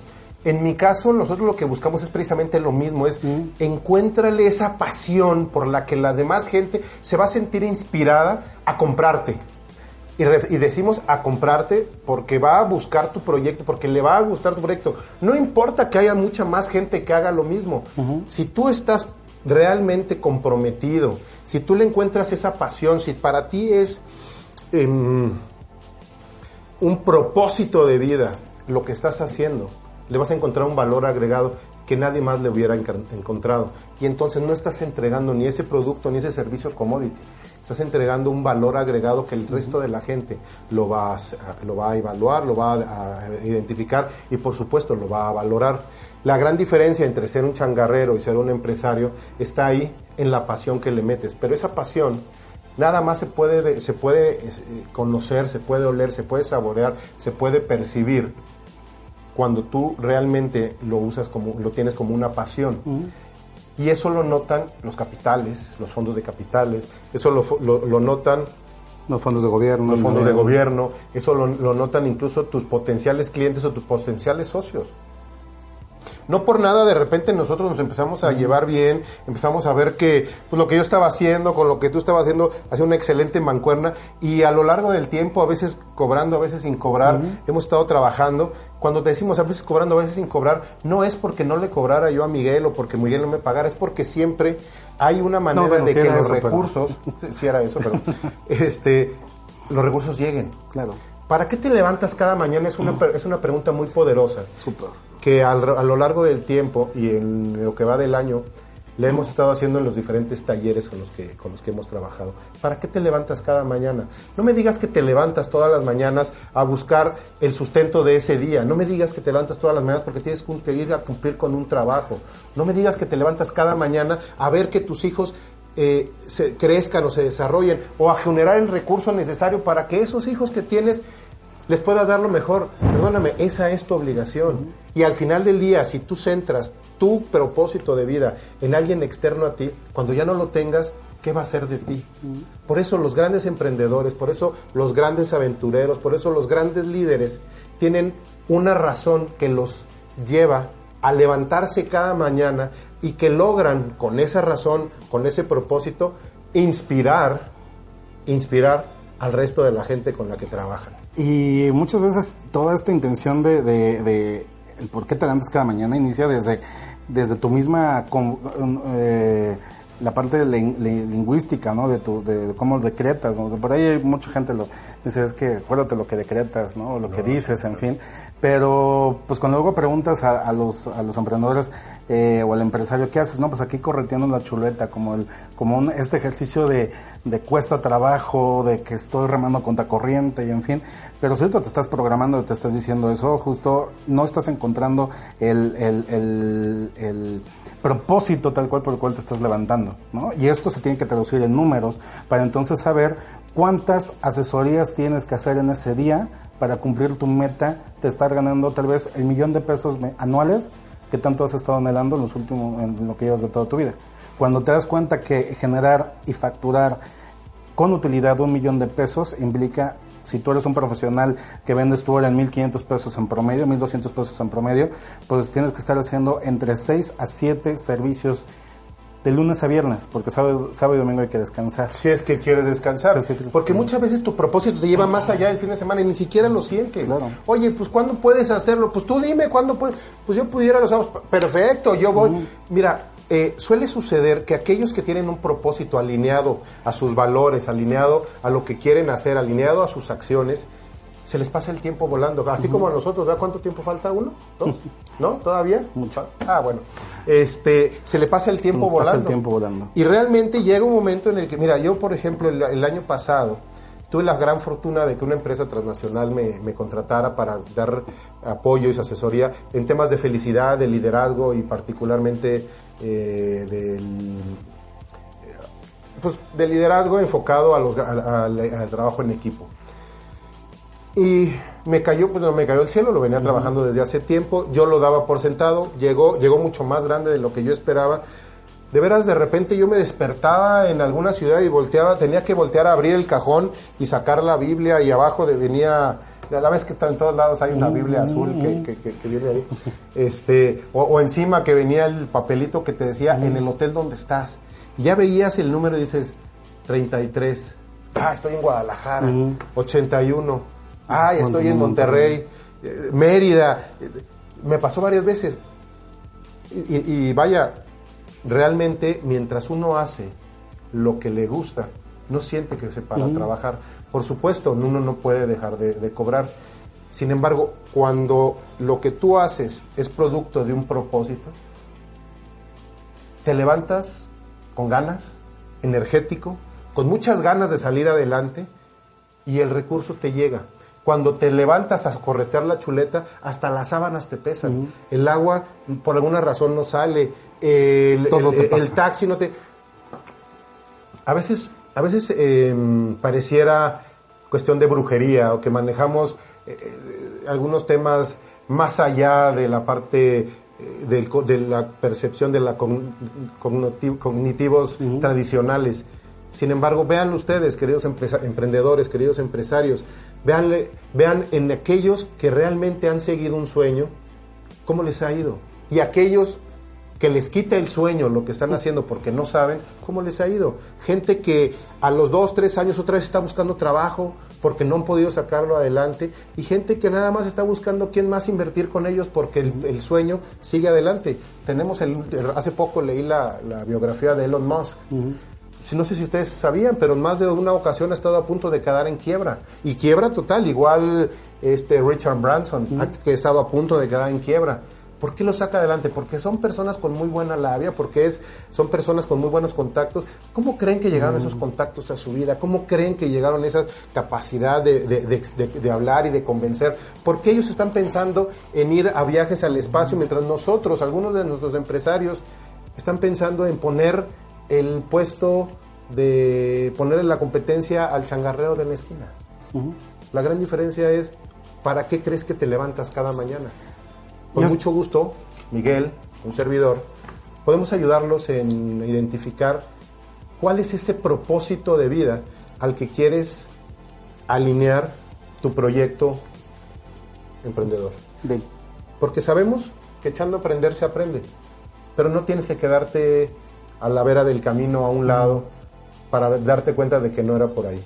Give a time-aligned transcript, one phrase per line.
[0.44, 3.44] En mi caso, nosotros lo que buscamos es precisamente lo mismo, es mm.
[3.60, 8.78] encuéntrale esa pasión por la que la demás gente se va a sentir inspirada a
[8.78, 9.38] comprarte.
[10.18, 14.54] Y, decimos a comprarte porque va a buscar tu proyecto, porque le va a gustar
[14.54, 14.96] tu proyecto.
[15.22, 17.84] No importa que haya mucha más gente que haga lo mismo.
[18.28, 19.08] Si tú estás
[19.46, 24.02] realmente comprometido, si tú le encuentras esa pasión, si para ti es...
[24.74, 25.32] Em,
[26.84, 28.34] un propósito de vida,
[28.68, 29.70] lo que estás haciendo,
[30.10, 31.54] le vas a encontrar un valor agregado
[31.86, 33.72] que nadie más le hubiera encontrado.
[34.02, 37.16] Y entonces no estás entregando ni ese producto ni ese servicio commodity.
[37.62, 40.38] Estás entregando un valor agregado que el resto de la gente
[40.72, 41.20] lo va a,
[41.66, 45.84] lo va a evaluar, lo va a identificar y por supuesto lo va a valorar.
[46.26, 50.46] La gran diferencia entre ser un changarrero y ser un empresario está ahí en la
[50.46, 51.34] pasión que le metes.
[51.40, 52.20] Pero esa pasión
[52.78, 57.32] Nada más se puede, se puede eh, conocer, se puede oler, se puede saborear, se
[57.32, 58.34] puede percibir
[59.36, 62.80] cuando tú realmente lo usas como, lo tienes como una pasión.
[63.78, 68.42] Y eso lo notan los capitales, los fondos de capitales, eso lo, notan
[69.08, 69.92] los fondos de gobierno.
[69.94, 74.94] Los fondos de gobierno, eso lo, notan incluso tus potenciales clientes o tus potenciales socios.
[76.28, 80.28] No por nada de repente nosotros nos empezamos a llevar bien, empezamos a ver que
[80.50, 83.40] pues, lo que yo estaba haciendo con lo que tú estabas haciendo hacía una excelente
[83.40, 87.64] mancuerna y a lo largo del tiempo, a veces cobrando, a veces sin cobrar, hemos
[87.66, 88.54] estado trabajando.
[88.80, 91.70] Cuando te decimos a veces cobrando, a veces sin cobrar, no es porque no le
[91.70, 94.58] cobrara yo a Miguel o porque Miguel no me pagara, es porque siempre
[95.00, 96.98] hay una manera bueno, de que los eso, pero- recursos,
[97.34, 98.00] si era eso, pero
[98.50, 99.16] este,
[99.70, 100.50] los recursos lleguen.
[100.72, 100.94] Claro.
[101.28, 102.68] ¿Para qué te levantas cada mañana?
[102.68, 104.90] Es una, per- es una pregunta muy poderosa Súper.
[105.24, 108.44] Que al- a lo largo del tiempo y en lo que va del año
[108.96, 111.88] le hemos estado haciendo en los diferentes talleres con los que con los que hemos
[111.88, 112.34] trabajado.
[112.62, 114.08] ¿Para qué te levantas cada mañana?
[114.38, 118.38] No me digas que te levantas todas las mañanas a buscar el sustento de ese
[118.38, 118.64] día.
[118.66, 121.38] No me digas que te levantas todas las mañanas porque tienes que ir a cumplir
[121.38, 122.20] con un trabajo.
[122.56, 125.34] No me digas que te levantas cada mañana a ver que tus hijos
[125.76, 130.28] eh, se crezcan o se desarrollen o a generar el recurso necesario para que esos
[130.28, 131.02] hijos que tienes
[131.74, 132.68] les puedas dar lo mejor.
[132.80, 134.68] Perdóname, esa es tu obligación.
[134.94, 139.48] Y al final del día, si tú centras tu propósito de vida en alguien externo
[139.48, 142.06] a ti, cuando ya no lo tengas, ¿qué va a ser de ti?
[142.68, 147.40] Por eso los grandes emprendedores, por eso los grandes aventureros, por eso los grandes líderes
[147.80, 148.14] tienen
[148.50, 149.86] una razón que los
[150.30, 150.70] lleva
[151.02, 152.70] a levantarse cada mañana
[153.02, 156.14] y que logran con esa razón, con ese propósito,
[156.54, 157.50] inspirar,
[158.28, 158.93] inspirar
[159.24, 160.94] al resto de la gente con la que trabajan.
[161.16, 164.48] Y muchas veces toda esta intención de, de, de
[164.80, 166.60] el por qué te levantas cada mañana inicia desde,
[167.08, 168.40] desde tu misma con-
[168.88, 169.58] eh,
[170.02, 171.88] la parte de lingüística, ¿no?
[171.88, 173.48] De, tu, de, de cómo decretas, ¿no?
[173.56, 174.68] Por ahí hay mucha gente lo
[175.06, 176.96] dice, es que acuérdate lo que decretas, ¿no?
[176.96, 177.98] O lo que dices, en fin.
[178.42, 181.72] Pero, pues cuando luego preguntas a, a los, a los emprendedores
[182.10, 183.40] eh, o al empresario, ¿qué haces?
[183.40, 186.92] No, pues aquí correteando la chuleta, como el como un, este ejercicio de,
[187.26, 190.82] de cuesta trabajo, de que estoy remando contra corriente y en fin.
[191.22, 195.10] Pero si ahorita te estás programando te estás diciendo eso, justo no estás encontrando
[195.40, 197.42] el, el, el, el
[197.82, 200.32] propósito tal cual por el cual te estás levantando, ¿no?
[200.38, 203.16] Y esto se tiene que traducir en números para entonces saber
[203.54, 206.28] cuántas asesorías tienes que hacer en ese día
[206.60, 210.72] para cumplir tu meta de estar ganando tal vez el millón de pesos anuales
[211.10, 213.78] que tanto has estado anhelando en los últimos en lo que llevas de toda tu
[213.78, 213.94] vida.
[214.38, 217.00] Cuando te das cuenta que generar y facturar
[217.76, 222.14] con utilidad un millón de pesos implica, si tú eres un profesional que vendes tu
[222.14, 224.90] hora en 1.500 pesos en promedio, 1.200 pesos en promedio,
[225.28, 228.46] pues tienes que estar haciendo entre 6 a 7 servicios
[229.24, 231.94] de lunes a viernes, porque sábado, sábado y domingo hay que descansar.
[231.94, 233.14] Si es que quieres descansar.
[233.14, 235.70] Si es que quieres Porque muchas veces tu propósito te lleva más allá del fin
[235.70, 237.06] de semana y ni siquiera lo sientes.
[237.06, 237.30] Claro.
[237.46, 238.92] Oye, pues ¿cuándo puedes hacerlo?
[238.92, 239.96] Pues tú dime cuándo puedes.
[240.26, 241.22] Pues yo pudiera los sábados.
[241.30, 242.46] Perfecto, yo voy.
[242.70, 248.26] Mira, eh, suele suceder que aquellos que tienen un propósito alineado a sus valores, alineado
[248.42, 250.66] a lo que quieren hacer, alineado a sus acciones,
[251.26, 252.48] se les pasa el tiempo volando.
[252.52, 254.34] Así como a nosotros, ¿vea cuánto tiempo falta uno?
[254.60, 254.76] ¿Dos?
[255.20, 255.40] ¿No?
[255.44, 255.86] ¿Todavía?
[255.96, 256.28] Mucho.
[256.46, 256.82] Ah, bueno.
[257.26, 259.20] Este, se le pasa el tiempo Pasa volando.
[259.22, 259.88] el tiempo volando.
[259.96, 263.02] Y realmente llega un momento en el que, mira, yo por ejemplo el, el año
[263.04, 263.58] pasado
[264.14, 268.04] tuve la gran fortuna de que una empresa transnacional me, me contratara para dar
[268.46, 272.64] apoyo y asesoría en temas de felicidad, de liderazgo y particularmente
[273.02, 274.38] eh, del,
[276.22, 279.66] pues, de liderazgo enfocado a los- a- a- al- al trabajo en equipo.
[281.16, 281.52] Y
[281.86, 284.86] me cayó, pues no me cayó el cielo, lo venía trabajando desde hace tiempo, yo
[284.86, 288.22] lo daba por sentado, llegó, llegó mucho más grande de lo que yo esperaba.
[288.94, 292.86] De veras, de repente yo me despertaba en alguna ciudad y volteaba, tenía que voltear
[292.88, 296.20] a abrir el cajón y sacar la Biblia y abajo de, venía,
[296.52, 299.28] la vez que está en todos lados hay una Biblia azul que, que- que- que
[299.28, 299.68] viene ahí,
[300.14, 304.14] este, o, o encima que venía el papelito que te decía en el hotel donde
[304.16, 304.58] estás.
[304.98, 306.34] Y ya veías el número y dices
[306.86, 307.76] 33,
[308.16, 309.28] ah, estoy en Guadalajara,
[309.74, 310.62] 81,
[311.08, 312.46] ah, estoy en Monterrey,
[312.84, 314.10] eh, Mérida, eh,
[314.64, 315.58] me pasó varias veces.
[316.72, 317.74] Y, y- y vaya,
[318.46, 320.30] realmente mientras uno hace
[320.92, 321.90] lo que le gusta,
[322.30, 323.78] no siente que se para a trabajar.
[324.12, 326.48] Por supuesto, uno no puede dejar de, de cobrar.
[327.12, 331.52] Sin embargo, cuando lo que tú haces es producto de un propósito,
[333.44, 334.28] te levantas
[334.76, 335.26] con ganas,
[335.82, 336.58] energético,
[336.94, 338.68] con muchas ganas de salir adelante
[339.46, 340.64] y el recurso te llega.
[341.04, 344.88] Cuando te levantas a corretear la chuleta, hasta las sábanas te pesan.
[345.12, 345.66] El agua,
[346.02, 347.34] por alguna razón, no sale.
[347.66, 348.94] El, Todo el- te el pasa.
[348.96, 349.52] taxi no te...
[351.26, 352.76] A veces, a veces eh,
[353.22, 354.04] pareciera
[354.50, 356.36] cuestión de brujería o que manejamos
[356.68, 358.36] eh, eh, algunos temas
[358.68, 360.50] más allá de la parte eh,
[361.08, 363.12] del de la percepción de la cogn-
[363.62, 366.04] cogniti- cognitivos tradicionales.
[366.52, 370.04] Sin embargo, vean ustedes, queridos emprendedores, queridos empresarios,
[370.46, 374.08] veanle- vean en aquellos que realmente han seguido un sueño,
[374.86, 375.58] cómo les ha ido.
[375.90, 376.58] Y aquellos
[377.24, 380.50] que les quita el sueño lo que están haciendo porque no saben cómo les ha
[380.50, 380.76] ido.
[381.06, 385.06] Gente que a los dos, tres años otra vez está buscando trabajo porque no han
[385.06, 389.30] podido sacarlo adelante y gente que nada más está buscando quién más invertir con ellos
[389.34, 391.38] porque el, sueño sigue adelante.
[391.66, 392.26] Tenemos el,
[392.58, 393.58] hace poco leí la,
[393.88, 394.98] biografía de Elon Musk.
[395.88, 398.46] si no sé si ustedes sabían, pero en más de una ocasión ha estado a
[398.46, 399.60] punto de quedar en quiebra.
[399.86, 401.32] Y quiebra total, igual
[401.62, 402.86] este Richard Branson,
[403.24, 404.82] que ha estado a punto de quedar en quiebra.
[405.24, 406.10] ¿Por qué lo saca adelante?
[406.10, 408.42] Porque son personas con muy buena labia, porque es,
[408.74, 410.26] son personas con muy buenos contactos.
[410.52, 412.60] ¿Cómo creen que llegaron esos contactos a su vida?
[412.60, 416.98] ¿Cómo creen que llegaron esa capacidad de, hablar y de convencer?
[417.24, 421.74] Porque ellos están pensando en ir a viajes al espacio, mientras nosotros, algunos de nuestros
[421.74, 422.42] empresarios,
[422.98, 424.26] están pensando en poner
[424.68, 425.70] el puesto
[426.14, 429.28] de ponerle la competencia al changarrero de la esquina.
[430.34, 431.32] La gran diferencia es,
[431.82, 433.70] ¿para qué crees que te levantas cada mañana?
[434.54, 435.34] Con mucho gusto,
[435.72, 436.12] Miguel,
[436.46, 437.04] un servidor,
[437.66, 439.84] podemos ayudarlos en identificar
[440.62, 442.42] cuál es ese propósito de vida
[442.80, 443.66] al que quieres
[444.48, 445.12] alinear
[445.62, 446.38] tu proyecto
[447.64, 448.12] emprendedor.
[449.20, 451.42] Porque sabemos que echando a aprender se aprende,
[452.16, 453.50] pero no tienes que quedarte
[454.00, 455.64] a la vera del camino a un lado
[456.30, 458.04] para darte cuenta de que no era por ahí.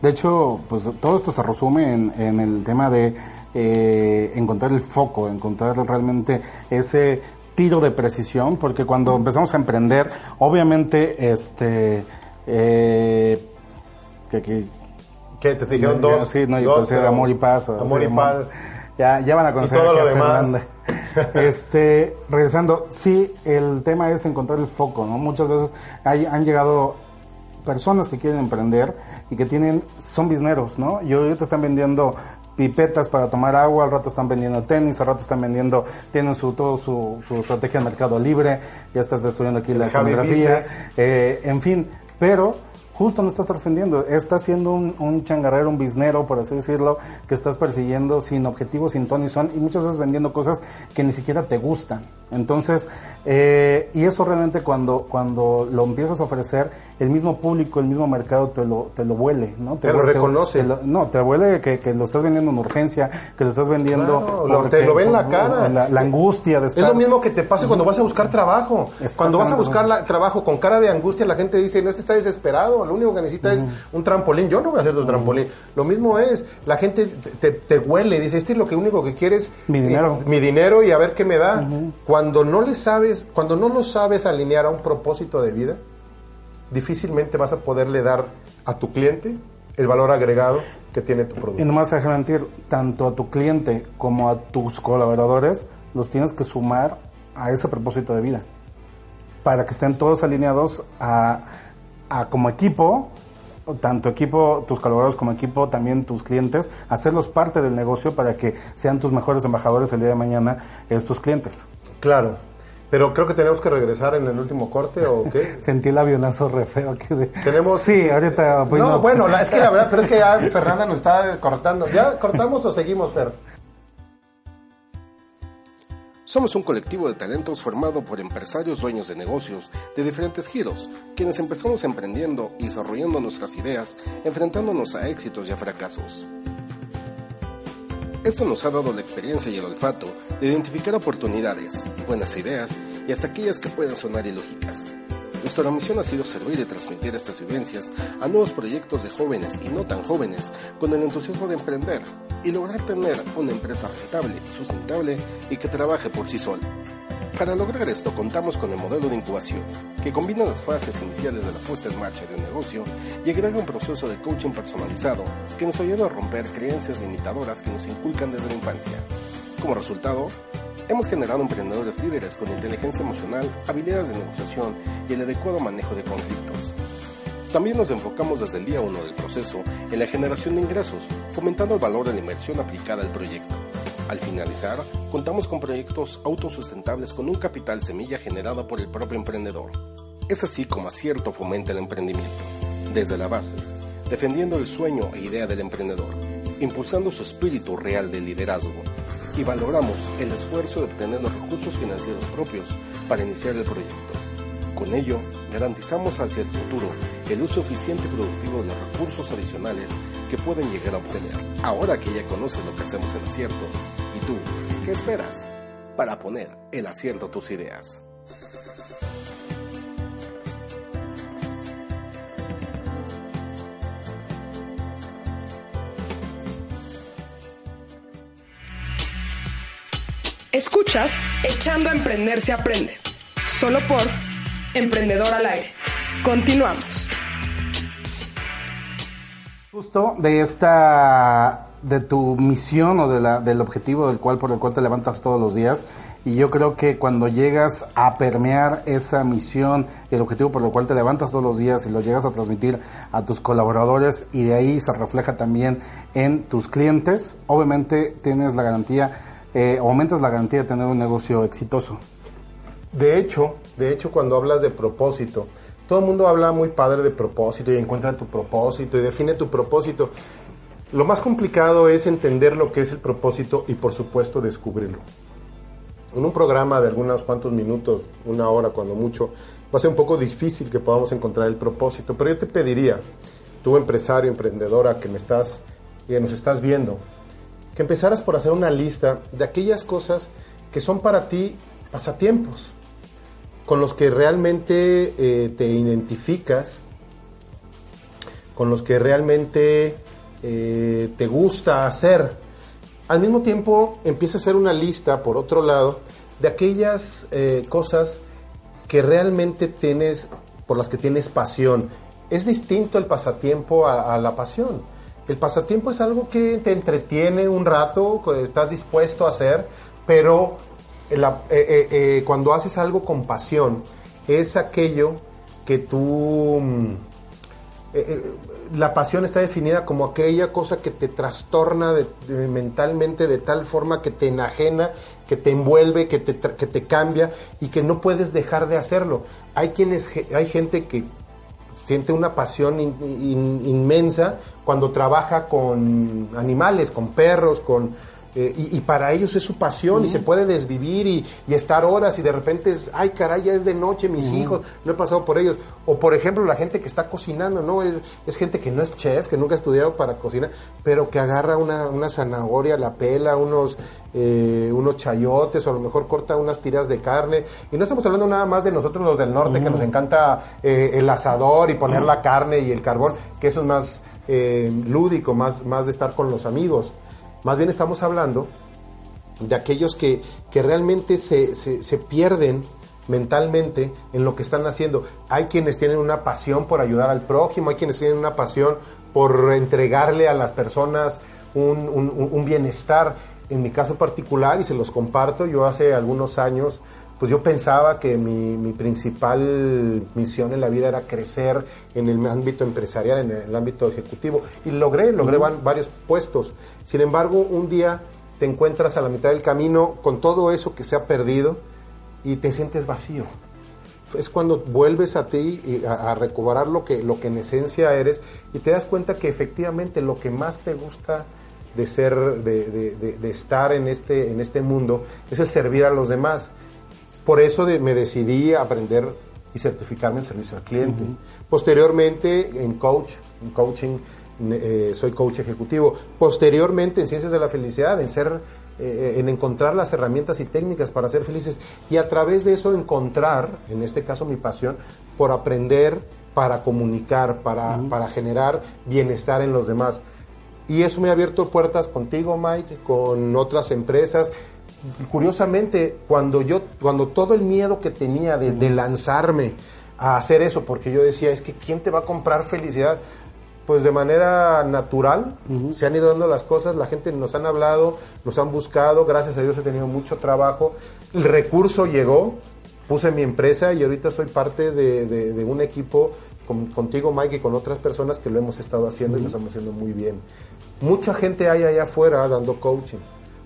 [0.00, 3.14] De hecho, pues todo esto se resume en el tema de
[3.54, 7.22] eh, encontrar el foco, encontrar realmente ese
[7.54, 12.04] tiro de precisión, porque cuando empezamos a emprender, obviamente, este,
[12.46, 13.48] eh,
[14.30, 14.64] que
[15.40, 15.56] ¿Qué?
[15.56, 16.28] ¿Te dijeron dos?
[16.28, 17.68] Sí, no, yo dos, amor y paz.
[17.68, 18.46] Amor y paz.
[18.96, 20.62] Ya, ya van a conocer y todo lo demás.
[21.34, 25.18] este, regresando, sí, el tema es encontrar el foco, ¿no?
[25.18, 25.72] Muchas veces
[26.04, 26.94] hay, han llegado
[27.64, 28.96] personas que quieren emprender
[29.30, 31.02] y que tienen, son bisneros, ¿no?
[31.02, 32.14] Y ahorita están vendiendo
[32.56, 36.52] pipetas para tomar agua, al rato están vendiendo tenis, al rato están vendiendo, tienen su
[36.52, 38.60] todo su, su estrategia de mercado libre,
[38.94, 40.60] ya estás destruyendo aquí la escenografía,
[40.96, 42.54] eh, en fin, pero
[42.94, 47.34] justo no estás trascendiendo, estás siendo un, un, changarrero, un biznero, por así decirlo, que
[47.34, 50.62] estás persiguiendo sin objetivo, sin ton y son, y muchas veces vendiendo cosas
[50.94, 52.02] que ni siquiera te gustan.
[52.32, 52.88] Entonces,
[53.26, 58.06] eh, y eso realmente cuando, cuando lo empiezas a ofrecer, el mismo público, el mismo
[58.06, 59.76] mercado te lo, te lo huele, ¿no?
[59.76, 60.64] Te, lo reconoce.
[60.64, 64.44] no, te huele que, que, lo estás vendiendo en urgencia, que lo estás vendiendo...
[64.46, 65.68] Claro, te lo ve en la cara.
[65.68, 66.82] La, angustia de estar...
[66.82, 68.90] Es lo mismo que te pasa cuando vas a buscar trabajo.
[69.16, 72.14] Cuando vas a buscar trabajo con cara de angustia, la gente dice, no, este está
[72.14, 74.48] desesperado, lo único que necesita es un trampolín.
[74.48, 75.48] Yo no voy a hacer tu trampolín.
[75.74, 77.06] Lo mismo es, la gente
[77.40, 79.50] te, te, huele, dice, este es lo que único que quieres...
[79.68, 80.18] Mi dinero.
[80.26, 81.66] mi dinero y a ver qué me da.
[82.04, 85.76] Cuando no le sabes, cuando no lo sabes alinear a un propósito de vida,
[86.70, 88.26] difícilmente vas a poderle dar
[88.64, 89.36] a tu cliente
[89.76, 90.60] el valor agregado
[90.92, 91.62] que tiene tu producto.
[91.62, 96.44] Y nomás déjame mentir, tanto a tu cliente como a tus colaboradores los tienes que
[96.44, 96.98] sumar
[97.34, 98.42] a ese propósito de vida
[99.42, 101.40] para que estén todos alineados a,
[102.20, 103.10] a como equipo
[103.80, 108.54] tanto equipo, tus colaboradores como equipo, también tus clientes, hacerlos parte del negocio para que
[108.74, 111.62] sean tus mejores embajadores el día de mañana, es tus clientes.
[112.00, 112.36] Claro,
[112.90, 115.58] pero creo que tenemos que regresar en el último corte, ¿o qué?
[115.62, 117.26] Sentí el avionazo re feo aquí de...
[117.28, 117.80] ¿Tenemos...
[117.80, 118.66] Sí, ahorita...
[118.68, 121.88] Pues no, bueno, es que la verdad, pero es que ya Fernanda nos está cortando.
[121.88, 123.32] ¿Ya cortamos o seguimos, Fer?
[126.32, 131.38] Somos un colectivo de talentos formado por empresarios dueños de negocios de diferentes giros, quienes
[131.38, 136.24] empezamos emprendiendo y desarrollando nuestras ideas, enfrentándonos a éxitos y a fracasos.
[138.24, 140.06] Esto nos ha dado la experiencia y el olfato
[140.40, 144.86] de identificar oportunidades, buenas ideas y hasta aquellas que puedan sonar ilógicas.
[145.42, 149.70] Nuestra misión ha sido servir y transmitir estas vivencias a nuevos proyectos de jóvenes y
[149.70, 152.00] no tan jóvenes con el entusiasmo de emprender
[152.44, 155.18] y lograr tener una empresa rentable, sustentable
[155.50, 156.62] y que trabaje por sí sola.
[157.36, 159.62] Para lograr esto contamos con el modelo de incubación,
[160.00, 162.84] que combina las fases iniciales de la puesta en marcha de un negocio
[163.24, 165.24] y agrega un proceso de coaching personalizado
[165.58, 168.92] que nos ayuda a romper creencias limitadoras que nos inculcan desde la infancia.
[169.60, 170.28] Como resultado,
[170.88, 174.74] hemos generado emprendedores líderes con inteligencia emocional, habilidades de negociación
[175.08, 176.72] y el adecuado manejo de conflictos.
[177.52, 181.74] También nos enfocamos desde el día 1 del proceso en la generación de ingresos, fomentando
[181.74, 183.54] el valor de la inversión aplicada al proyecto.
[184.08, 184.78] Al finalizar,
[185.10, 189.70] contamos con proyectos autosustentables con un capital semilla generado por el propio emprendedor.
[190.28, 192.30] Es así como acierto fomenta el emprendimiento,
[192.94, 193.56] desde la base,
[194.08, 196.31] defendiendo el sueño e idea del emprendedor,
[196.62, 198.82] impulsando su espíritu real de liderazgo
[199.36, 202.70] y valoramos el esfuerzo de obtener los recursos financieros propios
[203.08, 204.12] para iniciar el proyecto.
[204.74, 205.18] Con ello,
[205.52, 206.88] garantizamos hacia el futuro
[207.30, 209.90] el uso eficiente y productivo de los recursos adicionales
[210.30, 211.32] que pueden llegar a obtener.
[211.62, 213.66] Ahora que ya conoces lo que hacemos en acierto,
[214.16, 214.34] ¿y tú
[214.84, 215.44] qué esperas?
[215.96, 218.02] para poner el acierto a tus ideas.
[230.52, 232.92] Escuchas Echando a Emprender se aprende.
[233.46, 234.02] Solo por
[234.74, 235.68] Emprendedor al Aire.
[236.22, 237.08] Continuamos.
[239.72, 244.58] Justo de esta, de tu misión o de la, del objetivo del cual, por el
[244.58, 245.86] cual te levantas todos los días.
[246.26, 250.86] Y yo creo que cuando llegas a permear esa misión el objetivo por el cual
[250.86, 252.78] te levantas todos los días y lo llegas a transmitir
[253.10, 255.78] a tus colaboradores y de ahí se refleja también
[256.12, 261.44] en tus clientes, obviamente tienes la garantía, eh, aumentas la garantía de tener un negocio
[261.44, 261.98] exitoso.
[262.92, 265.46] De hecho, de hecho, cuando hablas de propósito,
[265.88, 269.48] todo el mundo habla muy padre de propósito y encuentra tu propósito y define tu
[269.48, 270.10] propósito.
[270.92, 274.98] Lo más complicado es entender lo que es el propósito y por supuesto descubrirlo.
[276.14, 279.30] En un programa de algunos cuantos minutos, una hora cuando mucho,
[279.72, 283.00] va a ser un poco difícil que podamos encontrar el propósito, pero yo te pediría,
[283.64, 285.60] tú empresario, emprendedora que me estás,
[286.06, 286.98] que nos estás viendo,
[287.74, 290.28] que empezaras por hacer una lista de aquellas cosas
[290.72, 291.56] que son para ti
[291.90, 292.72] pasatiempos,
[293.66, 296.78] con los que realmente eh, te identificas,
[298.54, 299.96] con los que realmente
[300.42, 302.36] eh, te gusta hacer.
[303.08, 306.00] Al mismo tiempo empieza a hacer una lista, por otro lado,
[306.40, 308.18] de aquellas eh, cosas
[308.88, 310.26] que realmente tienes,
[310.66, 311.88] por las que tienes pasión.
[312.30, 314.82] Es distinto el pasatiempo a, a la pasión.
[315.28, 319.66] El pasatiempo es algo que te entretiene un rato, que estás dispuesto a hacer,
[320.06, 320.56] pero
[321.10, 321.16] eh,
[321.50, 323.82] eh, eh, cuando haces algo con pasión,
[324.28, 325.14] es aquello
[325.64, 326.58] que tú...
[326.60, 326.94] mm,
[328.76, 332.06] la pasión está definida como aquella cosa que te trastorna de-
[332.48, 334.90] mentalmente de tal forma que te enajena,
[335.28, 339.22] que te envuelve, que te, que te cambia y que no puedes dejar de hacerlo.
[339.54, 341.04] Hay quienes, hay gente que
[341.84, 347.94] siente una pasión in- in- inmensa cuando trabaja con animales, con perros, con
[348.34, 351.84] eh, y, y para ellos es su pasión y se puede desvivir y, y estar
[351.84, 354.94] horas y de repente es, ay caray, ya es de noche, mis hijos, no he
[354.94, 355.56] pasado por ellos.
[355.84, 357.82] O por ejemplo la gente que está cocinando, ¿no?
[357.82, 357.96] Es,
[358.26, 360.50] es gente que no es chef, que nunca ha estudiado para cocinar,
[360.82, 363.76] pero que agarra una, una zanahoria, la pela, unos,
[364.14, 367.44] eh, unos chayotes o a lo mejor corta unas tiras de carne.
[367.70, 370.92] Y no estamos hablando nada más de nosotros los del norte, que nos encanta eh,
[370.94, 375.34] el asador y poner la carne y el carbón, que eso es más eh, lúdico,
[375.34, 376.92] más, más de estar con los amigos.
[377.44, 378.46] Más bien estamos hablando
[379.40, 382.62] de aquellos que, que realmente se, se, pierden
[383.08, 385.04] mentalmente en lo que están haciendo.
[385.28, 388.76] Hay quienes tienen una pasión por ayudar al prójimo, hay quienes tienen una pasión
[389.12, 391.20] por entregarle a las personas
[391.54, 391.88] un-
[392.32, 393.16] un bienestar.
[393.50, 396.80] En mi caso particular, y se los comparto, yo hace algunos años,
[397.18, 402.24] pues yo pensaba que mi, mi principal misión en la vida era crecer en el
[402.26, 404.42] ámbito empresarial, en el ámbito ejecutivo.
[404.64, 406.52] Y logré, logré van- varios puestos.
[406.84, 408.02] Sin embargo, un día
[408.38, 411.58] te encuentras a la mitad del camino con todo eso que se ha perdido
[412.24, 413.24] y te sientes vacío.
[414.18, 417.94] Es cuando vuelves a ti y a, a recobrar lo que, lo que en esencia
[417.94, 418.20] eres
[418.52, 421.24] y te das cuenta que efectivamente lo que más te gusta
[421.76, 425.84] de ser, de, de- de- de estar en este, en este mundo es el servir
[425.84, 426.50] a los demás.
[427.24, 429.08] Por eso de- me decidí a aprender
[429.54, 431.02] y certificarme en servicio al cliente.
[431.48, 433.12] Posteriormente en coach,
[433.42, 433.98] en coaching,
[434.50, 435.94] eh, soy coach ejecutivo.
[436.18, 438.40] Posteriormente en ciencias de la felicidad, en ser,
[438.80, 441.56] eh, en encontrar las herramientas y técnicas para ser felices
[441.90, 444.76] y a través de eso encontrar, en este caso mi pasión,
[445.18, 446.00] por aprender,
[446.34, 450.00] para comunicar, para, para generar bienestar en los demás.
[450.66, 454.32] Y eso me ha abierto puertas contigo, Mike, con otras empresas.
[455.10, 459.52] Curiosamente, cuando yo, cuando todo el miedo que tenía de, de lanzarme
[459.98, 462.98] a hacer eso, porque yo decía, es que ¿quién te va a comprar felicidad?
[463.66, 465.36] Pues de manera natural
[465.74, 469.36] se han ido dando las cosas, la gente nos han hablado, nos han buscado, gracias
[469.38, 470.74] a Dios he tenido mucho trabajo,
[471.14, 472.34] el recurso llegó,
[472.88, 476.10] puse mi empresa y ahorita soy parte de, de- de un equipo
[476.48, 479.50] con- contigo, Mike, y con otras personas que lo hemos estado haciendo y lo estamos
[479.50, 480.16] haciendo muy bien.
[480.80, 482.98] Mucha gente hay allá afuera dando coaching.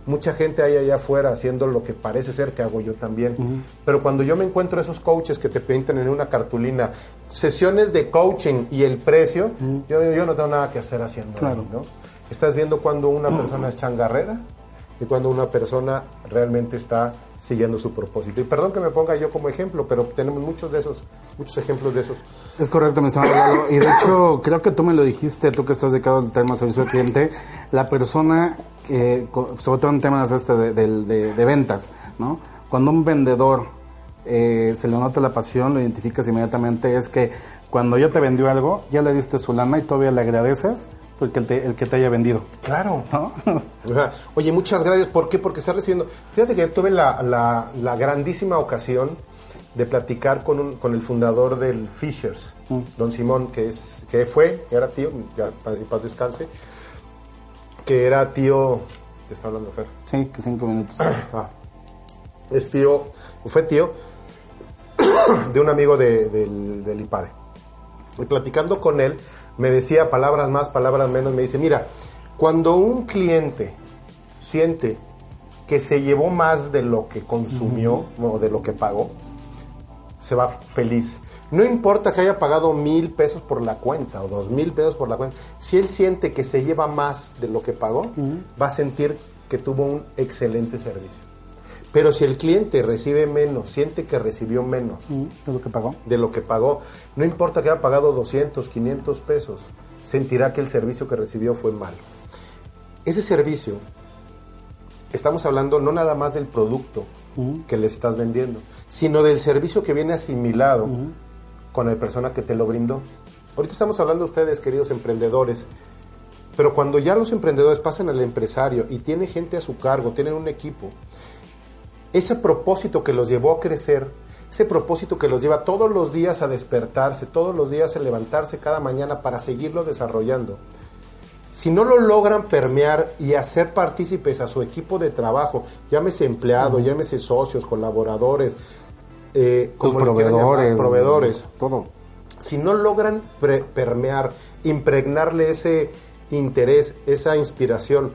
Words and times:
Mucha 0.06 0.34
gente 0.34 0.62
hay 0.62 0.76
allá 0.76 0.96
afuera 0.96 1.30
haciendo 1.30 1.66
lo 1.66 1.82
que 1.82 1.92
parece 1.92 2.32
ser 2.32 2.52
que 2.52 2.62
hago 2.62 2.80
yo 2.80 2.94
también. 2.94 3.64
Pero 3.84 4.02
cuando 4.02 4.22
yo 4.22 4.36
me 4.36 4.44
encuentro 4.44 4.80
esos 4.80 5.00
coaches 5.00 5.38
que 5.38 5.48
te 5.48 5.60
pintan 5.60 5.98
en 5.98 6.08
una 6.08 6.28
cartulina, 6.28 6.92
sesiones 7.28 7.92
de 7.92 8.08
coaching 8.10 8.66
y 8.70 8.84
el 8.84 8.98
precio, 8.98 9.50
yo, 9.88 10.12
yo 10.14 10.24
no 10.24 10.34
tengo 10.34 10.48
nada 10.48 10.70
que 10.70 10.78
hacer 10.78 11.02
haciendo 11.02 11.32
ahí, 11.32 11.38
Claro. 11.40 11.64
¿no? 11.72 11.82
Estás 12.30 12.54
viendo 12.54 12.80
cuando 12.80 13.08
una 13.08 13.28
persona 13.36 13.68
es 13.68 13.76
changarrera 13.76 14.40
y 15.00 15.04
cuando 15.04 15.28
una 15.28 15.46
persona 15.46 16.02
realmente 16.30 16.76
está 16.76 17.12
siguiendo 17.46 17.78
su 17.78 17.92
propósito. 17.92 18.40
Y 18.40 18.44
perdón 18.44 18.72
que 18.72 18.80
me 18.80 18.90
ponga 18.90 19.14
yo 19.14 19.30
como 19.30 19.48
ejemplo, 19.48 19.86
pero 19.86 20.02
tenemos 20.04 20.40
muchos 20.42 20.72
de 20.72 20.80
esos, 20.80 20.98
muchos 21.38 21.56
ejemplos 21.58 21.94
de 21.94 22.00
esos. 22.00 22.16
Es 22.58 22.68
correcto, 22.68 23.00
mi 23.00 23.08
estimado. 23.08 23.70
Y 23.70 23.76
de 23.78 23.86
hecho, 23.88 24.40
creo 24.42 24.60
que 24.60 24.72
tú 24.72 24.82
me 24.82 24.94
lo 24.94 25.04
dijiste, 25.04 25.52
tú 25.52 25.64
que 25.64 25.72
estás 25.72 25.92
dedicado 25.92 26.18
al 26.18 26.32
tema 26.32 26.56
servicio 26.56 26.82
al 26.82 26.88
cliente, 26.88 27.30
la 27.70 27.88
persona, 27.88 28.56
que, 28.86 29.28
sobre 29.58 29.80
todo 29.80 29.90
en 29.92 30.00
temas 30.00 30.32
este 30.32 30.54
de, 30.56 30.72
de- 30.72 31.04
de- 31.04 31.34
de 31.34 31.44
ventas, 31.44 31.92
¿no? 32.18 32.40
Cuando 32.68 32.90
un 32.90 33.04
vendedor 33.04 33.66
eh, 34.24 34.74
se 34.76 34.88
le 34.88 34.98
nota 34.98 35.20
la 35.20 35.32
pasión, 35.32 35.74
lo 35.74 35.80
identificas 35.80 36.26
inmediatamente, 36.26 36.96
es 36.96 37.08
que 37.08 37.30
cuando 37.70 37.96
ya 37.96 38.08
te 38.10 38.18
vendió 38.18 38.50
algo, 38.50 38.82
ya 38.90 39.02
le 39.02 39.12
diste 39.14 39.38
su 39.38 39.52
lana 39.52 39.78
y 39.78 39.82
todavía 39.82 40.10
le 40.10 40.20
agradeces 40.20 40.88
porque 41.18 41.38
el, 41.38 41.46
te- 41.46 41.64
el 41.64 41.74
que 41.74 41.86
te 41.86 41.96
haya 41.96 42.08
vendido, 42.10 42.42
Claro. 42.62 43.04
¿no? 43.12 43.32
O 43.88 43.94
sea, 43.94 44.12
oye, 44.34 44.52
muchas 44.52 44.82
gracias. 44.84 45.08
¿Por 45.08 45.28
qué? 45.28 45.38
Porque 45.38 45.60
está 45.60 45.72
recibiendo. 45.72 46.06
Fíjate 46.32 46.54
que 46.54 46.66
tuve 46.68 46.90
la, 46.90 47.22
la- 47.22 47.70
la 47.80 47.96
grandísima 47.96 48.58
ocasión 48.58 49.10
de 49.74 49.86
platicar 49.86 50.42
con, 50.44 50.58
un- 50.60 50.76
con 50.76 50.94
el 50.94 51.00
fundador 51.02 51.58
del 51.58 51.88
Fishers, 51.88 52.52
don 52.96 53.12
Simón, 53.12 53.48
que 53.48 53.68
es 53.68 54.02
que 54.10 54.24
fue, 54.26 54.66
era 54.70 54.88
tío, 54.88 55.10
ya 55.36 55.50
paz 55.88 56.02
descanse, 56.02 56.48
que 57.84 58.06
era 58.06 58.32
tío. 58.32 58.80
¿Te 59.28 59.34
está 59.34 59.48
hablando 59.48 59.70
Fer? 59.72 59.86
sí, 60.04 60.26
que 60.26 60.40
cinco 60.42 60.66
minutos. 60.66 60.96
Ah, 61.32 61.48
es 62.50 62.70
tío, 62.70 63.04
fue 63.46 63.62
tío 63.64 63.92
de 65.52 65.60
un 65.60 65.68
amigo 65.68 65.96
de- 65.96 66.28
del, 66.28 66.84
del 66.84 67.00
IPADE. 67.00 67.30
Y 68.18 68.24
platicando 68.24 68.80
con 68.80 69.00
él, 69.00 69.18
me 69.58 69.70
decía 69.70 70.10
palabras 70.10 70.48
más, 70.48 70.68
palabras 70.68 71.08
menos, 71.08 71.32
me 71.32 71.42
dice, 71.42 71.58
mira, 71.58 71.86
cuando 72.36 72.76
un 72.76 73.06
cliente 73.06 73.74
siente 74.40 74.96
que 75.66 75.80
se 75.80 76.02
llevó 76.02 76.28
más 76.30 76.70
de 76.72 76.82
lo 76.82 77.08
que 77.08 77.22
consumió 77.22 78.06
o 78.22 78.38
de 78.38 78.50
lo 78.50 78.62
que 78.62 78.72
pagó, 78.72 79.10
se 80.20 80.34
va 80.34 80.48
feliz. 80.48 81.18
No 81.50 81.64
importa 81.64 82.12
que 82.12 82.20
haya 82.22 82.38
pagado 82.38 82.72
mil 82.72 83.12
pesos 83.12 83.40
por 83.40 83.62
la 83.62 83.76
cuenta 83.76 84.22
o 84.22 84.28
dos 84.28 84.50
mil 84.50 84.72
pesos 84.72 84.96
por 84.96 85.08
la 85.08 85.16
cuenta, 85.16 85.36
si 85.58 85.78
él 85.78 85.88
siente 85.88 86.32
que 86.32 86.44
se 86.44 86.64
lleva 86.64 86.86
más 86.88 87.40
de 87.40 87.48
lo 87.48 87.62
que 87.62 87.72
pagó, 87.72 88.10
va 88.60 88.66
a 88.66 88.70
sentir 88.70 89.16
que 89.48 89.58
tuvo 89.58 89.84
un 89.84 90.02
excelente 90.16 90.78
servicio. 90.78 91.25
Pero 91.96 92.12
si 92.12 92.24
el 92.24 92.36
cliente 92.36 92.82
recibe 92.82 93.26
menos, 93.26 93.70
siente 93.70 94.04
que 94.04 94.18
recibió 94.18 94.62
menos 94.62 94.98
¿Es 95.46 95.50
lo 95.50 95.62
que 95.62 95.70
pagó? 95.70 95.94
de 96.04 96.18
lo 96.18 96.30
que 96.30 96.42
pagó, 96.42 96.82
no 97.16 97.24
importa 97.24 97.62
que 97.62 97.70
haya 97.70 97.80
pagado 97.80 98.12
200, 98.12 98.68
500 98.68 99.20
pesos, 99.22 99.62
sentirá 100.04 100.52
que 100.52 100.60
el 100.60 100.68
servicio 100.68 101.08
que 101.08 101.16
recibió 101.16 101.54
fue 101.54 101.72
malo. 101.72 101.96
Ese 103.06 103.22
servicio, 103.22 103.76
estamos 105.10 105.46
hablando 105.46 105.80
no 105.80 105.90
nada 105.90 106.14
más 106.14 106.34
del 106.34 106.44
producto 106.44 107.04
que 107.66 107.78
le 107.78 107.86
estás 107.86 108.18
vendiendo, 108.18 108.60
sino 108.90 109.22
del 109.22 109.40
servicio 109.40 109.82
que 109.82 109.94
viene 109.94 110.12
asimilado 110.12 110.86
con 111.72 111.86
la 111.86 111.94
persona 111.94 112.34
que 112.34 112.42
te 112.42 112.54
lo 112.54 112.66
brindó. 112.66 113.00
Ahorita 113.56 113.72
estamos 113.72 113.98
hablando 114.00 114.26
de 114.26 114.30
ustedes, 114.32 114.60
queridos 114.60 114.90
emprendedores, 114.90 115.66
pero 116.58 116.74
cuando 116.74 116.98
ya 116.98 117.14
los 117.14 117.32
emprendedores 117.32 117.80
pasan 117.80 118.10
al 118.10 118.20
empresario 118.20 118.84
y 118.90 118.98
tiene 118.98 119.26
gente 119.26 119.56
a 119.56 119.62
su 119.62 119.78
cargo, 119.78 120.10
tienen 120.10 120.34
un 120.34 120.46
equipo, 120.46 120.90
ese 122.18 122.36
propósito 122.36 123.04
que 123.04 123.12
los 123.12 123.28
llevó 123.28 123.52
a 123.52 123.60
crecer, 123.60 124.10
ese 124.50 124.64
propósito 124.64 125.18
que 125.18 125.28
los 125.28 125.42
lleva 125.42 125.64
todos 125.64 125.90
los 125.90 126.12
días 126.12 126.40
a 126.40 126.48
despertarse, 126.48 127.26
todos 127.26 127.54
los 127.54 127.70
días 127.70 127.94
a 127.96 127.98
levantarse 127.98 128.58
cada 128.58 128.80
mañana 128.80 129.20
para 129.20 129.40
seguirlo 129.40 129.84
desarrollando. 129.84 130.56
Si 131.52 131.70
no 131.70 131.84
lo 131.84 131.98
logran 131.98 132.44
permear 132.44 133.14
y 133.18 133.34
hacer 133.34 133.72
partícipes 133.72 134.40
a 134.40 134.48
su 134.48 134.62
equipo 134.62 134.98
de 134.98 135.10
trabajo, 135.10 135.64
llámese 135.90 136.26
empleado, 136.26 136.78
llámese 136.78 137.18
socios, 137.18 137.66
colaboradores, 137.66 138.52
eh, 139.32 139.74
como 139.76 139.98
quieran 140.14 140.34
llamar, 140.34 140.76
proveedores. 140.76 140.76
proveedores, 140.76 141.44
Todo. 141.58 141.84
si 142.38 142.56
no 142.58 142.74
logran 142.74 143.22
permear, 143.74 144.32
impregnarle 144.64 145.50
ese 145.50 145.90
interés, 146.30 146.94
esa 147.06 147.36
inspiración 147.36 148.12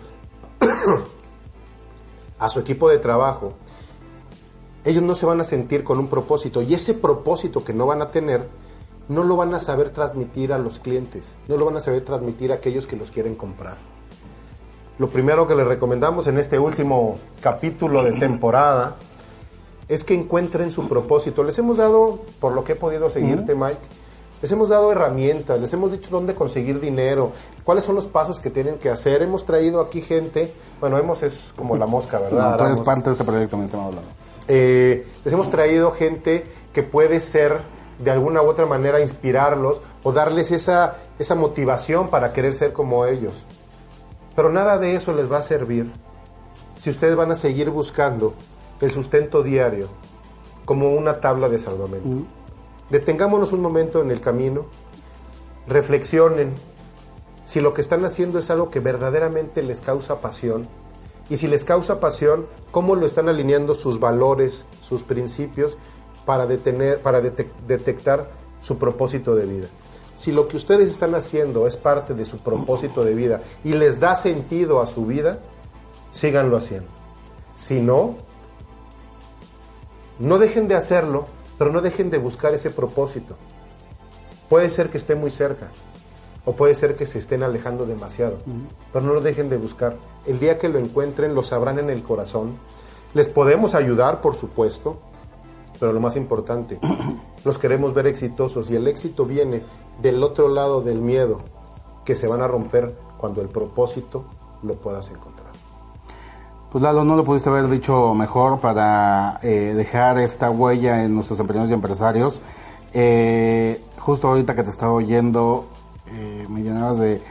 a 2.39 2.49
su 2.49 2.59
equipo 2.59 2.89
de 2.89 2.97
trabajo, 2.97 3.53
ellos 4.83 5.03
no 5.03 5.15
se 5.15 5.25
van 5.25 5.41
a 5.41 5.43
sentir 5.43 5.83
con 5.83 5.99
un 5.99 6.07
propósito 6.07 6.61
y 6.61 6.73
ese 6.73 6.93
propósito 6.93 7.63
que 7.63 7.73
no 7.73 7.85
van 7.85 8.01
a 8.01 8.11
tener, 8.11 8.47
no 9.09 9.23
lo 9.23 9.35
van 9.35 9.53
a 9.53 9.59
saber 9.59 9.89
transmitir 9.89 10.53
a 10.53 10.57
los 10.57 10.79
clientes, 10.79 11.35
no 11.47 11.57
lo 11.57 11.65
van 11.65 11.77
a 11.77 11.81
saber 11.81 12.03
transmitir 12.03 12.51
a 12.51 12.55
aquellos 12.55 12.87
que 12.87 12.95
los 12.95 13.11
quieren 13.11 13.35
comprar. 13.35 13.77
Lo 14.97 15.09
primero 15.09 15.47
que 15.47 15.55
les 15.55 15.65
recomendamos 15.65 16.27
en 16.27 16.37
este 16.37 16.59
último 16.59 17.17
capítulo 17.41 18.03
de 18.03 18.13
temporada 18.13 18.97
es 19.87 20.03
que 20.03 20.13
encuentren 20.13 20.71
su 20.71 20.87
propósito. 20.87 21.43
Les 21.43 21.57
hemos 21.57 21.77
dado, 21.77 22.19
por 22.39 22.53
lo 22.53 22.63
que 22.63 22.73
he 22.73 22.75
podido 22.75 23.09
seguirte, 23.09 23.55
Mike, 23.55 23.79
les 24.41 24.51
hemos 24.51 24.69
dado 24.69 24.91
herramientas, 24.91 25.59
les 25.61 25.71
hemos 25.73 25.91
dicho 25.91 26.09
dónde 26.11 26.33
conseguir 26.33 26.79
dinero, 26.79 27.31
cuáles 27.63 27.83
son 27.83 27.95
los 27.95 28.07
pasos 28.07 28.39
que 28.39 28.49
tienen 28.49 28.77
que 28.77 28.89
hacer. 28.89 29.21
Hemos 29.21 29.45
traído 29.45 29.81
aquí 29.81 30.01
gente, 30.01 30.53
bueno, 30.79 30.97
hemos 30.97 31.21
es 31.23 31.53
como 31.55 31.75
la 31.77 31.87
mosca, 31.87 32.19
¿verdad? 32.19 32.51
No, 32.51 32.57
tú 32.57 32.63
eres 32.65 32.81
parte 32.81 33.09
de 33.09 33.11
este 33.11 33.23
proyecto, 33.23 33.57
mi 33.57 33.65
estimado 33.65 33.91
Lalo. 33.91 34.07
Eh, 34.47 35.05
les 35.23 35.33
hemos 35.33 35.49
traído 35.49 35.91
gente 35.91 36.43
que 36.73 36.83
puede 36.83 37.19
ser 37.19 37.59
de 37.99 38.11
alguna 38.11 38.41
u 38.41 38.47
otra 38.47 38.65
manera 38.65 38.99
inspirarlos 38.99 39.81
o 40.03 40.11
darles 40.11 40.51
esa, 40.51 40.97
esa 41.19 41.35
motivación 41.35 42.09
para 42.09 42.33
querer 42.33 42.53
ser 42.53 42.73
como 42.73 43.05
ellos. 43.05 43.33
Pero 44.35 44.49
nada 44.51 44.77
de 44.77 44.95
eso 44.95 45.13
les 45.13 45.31
va 45.31 45.37
a 45.37 45.43
servir 45.43 45.91
si 46.77 46.89
ustedes 46.89 47.15
van 47.15 47.31
a 47.31 47.35
seguir 47.35 47.69
buscando 47.69 48.33
el 48.79 48.91
sustento 48.91 49.43
diario 49.43 49.87
como 50.65 50.91
una 50.91 51.19
tabla 51.19 51.49
de 51.49 51.59
salvamento. 51.59 52.25
Detengámonos 52.89 53.53
un 53.53 53.61
momento 53.61 54.01
en 54.01 54.11
el 54.11 54.19
camino, 54.19 54.65
reflexionen 55.67 56.53
si 57.45 57.59
lo 57.59 57.73
que 57.73 57.81
están 57.81 58.03
haciendo 58.05 58.39
es 58.39 58.49
algo 58.49 58.69
que 58.69 58.79
verdaderamente 58.79 59.61
les 59.61 59.81
causa 59.81 60.21
pasión 60.21 60.67
y 61.31 61.37
si 61.37 61.47
les 61.47 61.63
causa 61.63 61.99
pasión, 62.01 62.45
cómo 62.71 62.95
lo 62.95 63.05
están 63.05 63.29
alineando 63.29 63.73
sus 63.73 63.99
valores, 63.99 64.65
sus 64.81 65.03
principios 65.03 65.77
para 66.25 66.45
detener, 66.45 67.01
para 67.01 67.21
dete- 67.21 67.49
detectar 67.67 68.29
su 68.61 68.77
propósito 68.77 69.33
de 69.33 69.45
vida. 69.45 69.67
Si 70.17 70.31
lo 70.31 70.47
que 70.47 70.57
ustedes 70.57 70.89
están 70.91 71.15
haciendo 71.15 71.67
es 71.67 71.77
parte 71.77 72.13
de 72.13 72.25
su 72.25 72.39
propósito 72.39 73.03
de 73.05 73.15
vida 73.15 73.41
y 73.63 73.73
les 73.73 73.99
da 73.99 74.15
sentido 74.15 74.81
a 74.81 74.87
su 74.87 75.05
vida, 75.05 75.39
síganlo 76.11 76.57
haciendo. 76.57 76.89
Si 77.55 77.79
no, 77.79 78.15
no 80.19 80.37
dejen 80.37 80.67
de 80.67 80.75
hacerlo, 80.75 81.27
pero 81.57 81.71
no 81.71 81.81
dejen 81.81 82.11
de 82.11 82.17
buscar 82.17 82.53
ese 82.53 82.69
propósito. 82.71 83.35
Puede 84.49 84.69
ser 84.69 84.89
que 84.89 84.97
esté 84.97 85.15
muy 85.15 85.31
cerca, 85.31 85.69
o 86.45 86.53
puede 86.53 86.75
ser 86.75 86.95
que 86.95 87.05
se 87.05 87.19
estén 87.19 87.43
alejando 87.43 87.85
demasiado, 87.85 88.37
pero 88.91 89.05
no 89.05 89.13
lo 89.13 89.21
dejen 89.21 89.49
de 89.49 89.57
buscar. 89.57 89.95
El 90.25 90.39
día 90.39 90.57
que 90.57 90.69
lo 90.69 90.79
encuentren, 90.79 91.35
lo 91.35 91.43
sabrán 91.43 91.79
en 91.79 91.89
el 91.89 92.01
corazón. 92.03 92.55
Les 93.13 93.27
podemos 93.27 93.75
ayudar, 93.75 94.21
por 94.21 94.35
supuesto, 94.35 94.97
pero 95.79 95.93
lo 95.93 95.99
más 95.99 96.15
importante, 96.15 96.79
los 97.45 97.57
queremos 97.57 97.93
ver 97.93 98.07
exitosos 98.07 98.71
y 98.71 98.75
el 98.75 98.87
éxito 98.87 99.25
viene 99.25 99.61
del 100.01 100.23
otro 100.23 100.47
lado 100.47 100.81
del 100.81 101.01
miedo, 101.01 101.41
que 102.05 102.15
se 102.15 102.27
van 102.27 102.41
a 102.41 102.47
romper 102.47 102.95
cuando 103.17 103.41
el 103.41 103.49
propósito 103.49 104.25
lo 104.63 104.75
puedas 104.75 105.09
encontrar. 105.09 105.51
Pues 106.71 106.81
Lalo, 106.81 107.03
no 107.03 107.17
lo 107.17 107.25
pudiste 107.25 107.49
haber 107.49 107.67
dicho 107.67 108.13
mejor 108.13 108.59
para 108.59 109.39
eh, 109.43 109.73
dejar 109.75 110.17
esta 110.19 110.49
huella 110.49 111.03
en 111.03 111.13
nuestros 111.13 111.39
emprendedores 111.39 111.71
y 111.71 111.73
empresarios. 111.73 112.41
Eh, 112.93 113.83
justo 113.99 114.29
ahorita 114.29 114.55
que 114.55 114.63
te 114.63 114.69
estaba 114.69 114.93
oyendo, 114.93 115.65
eh, 116.13 116.45
me 116.49 116.61
llenabas 116.61 116.99
de, 116.99 117.21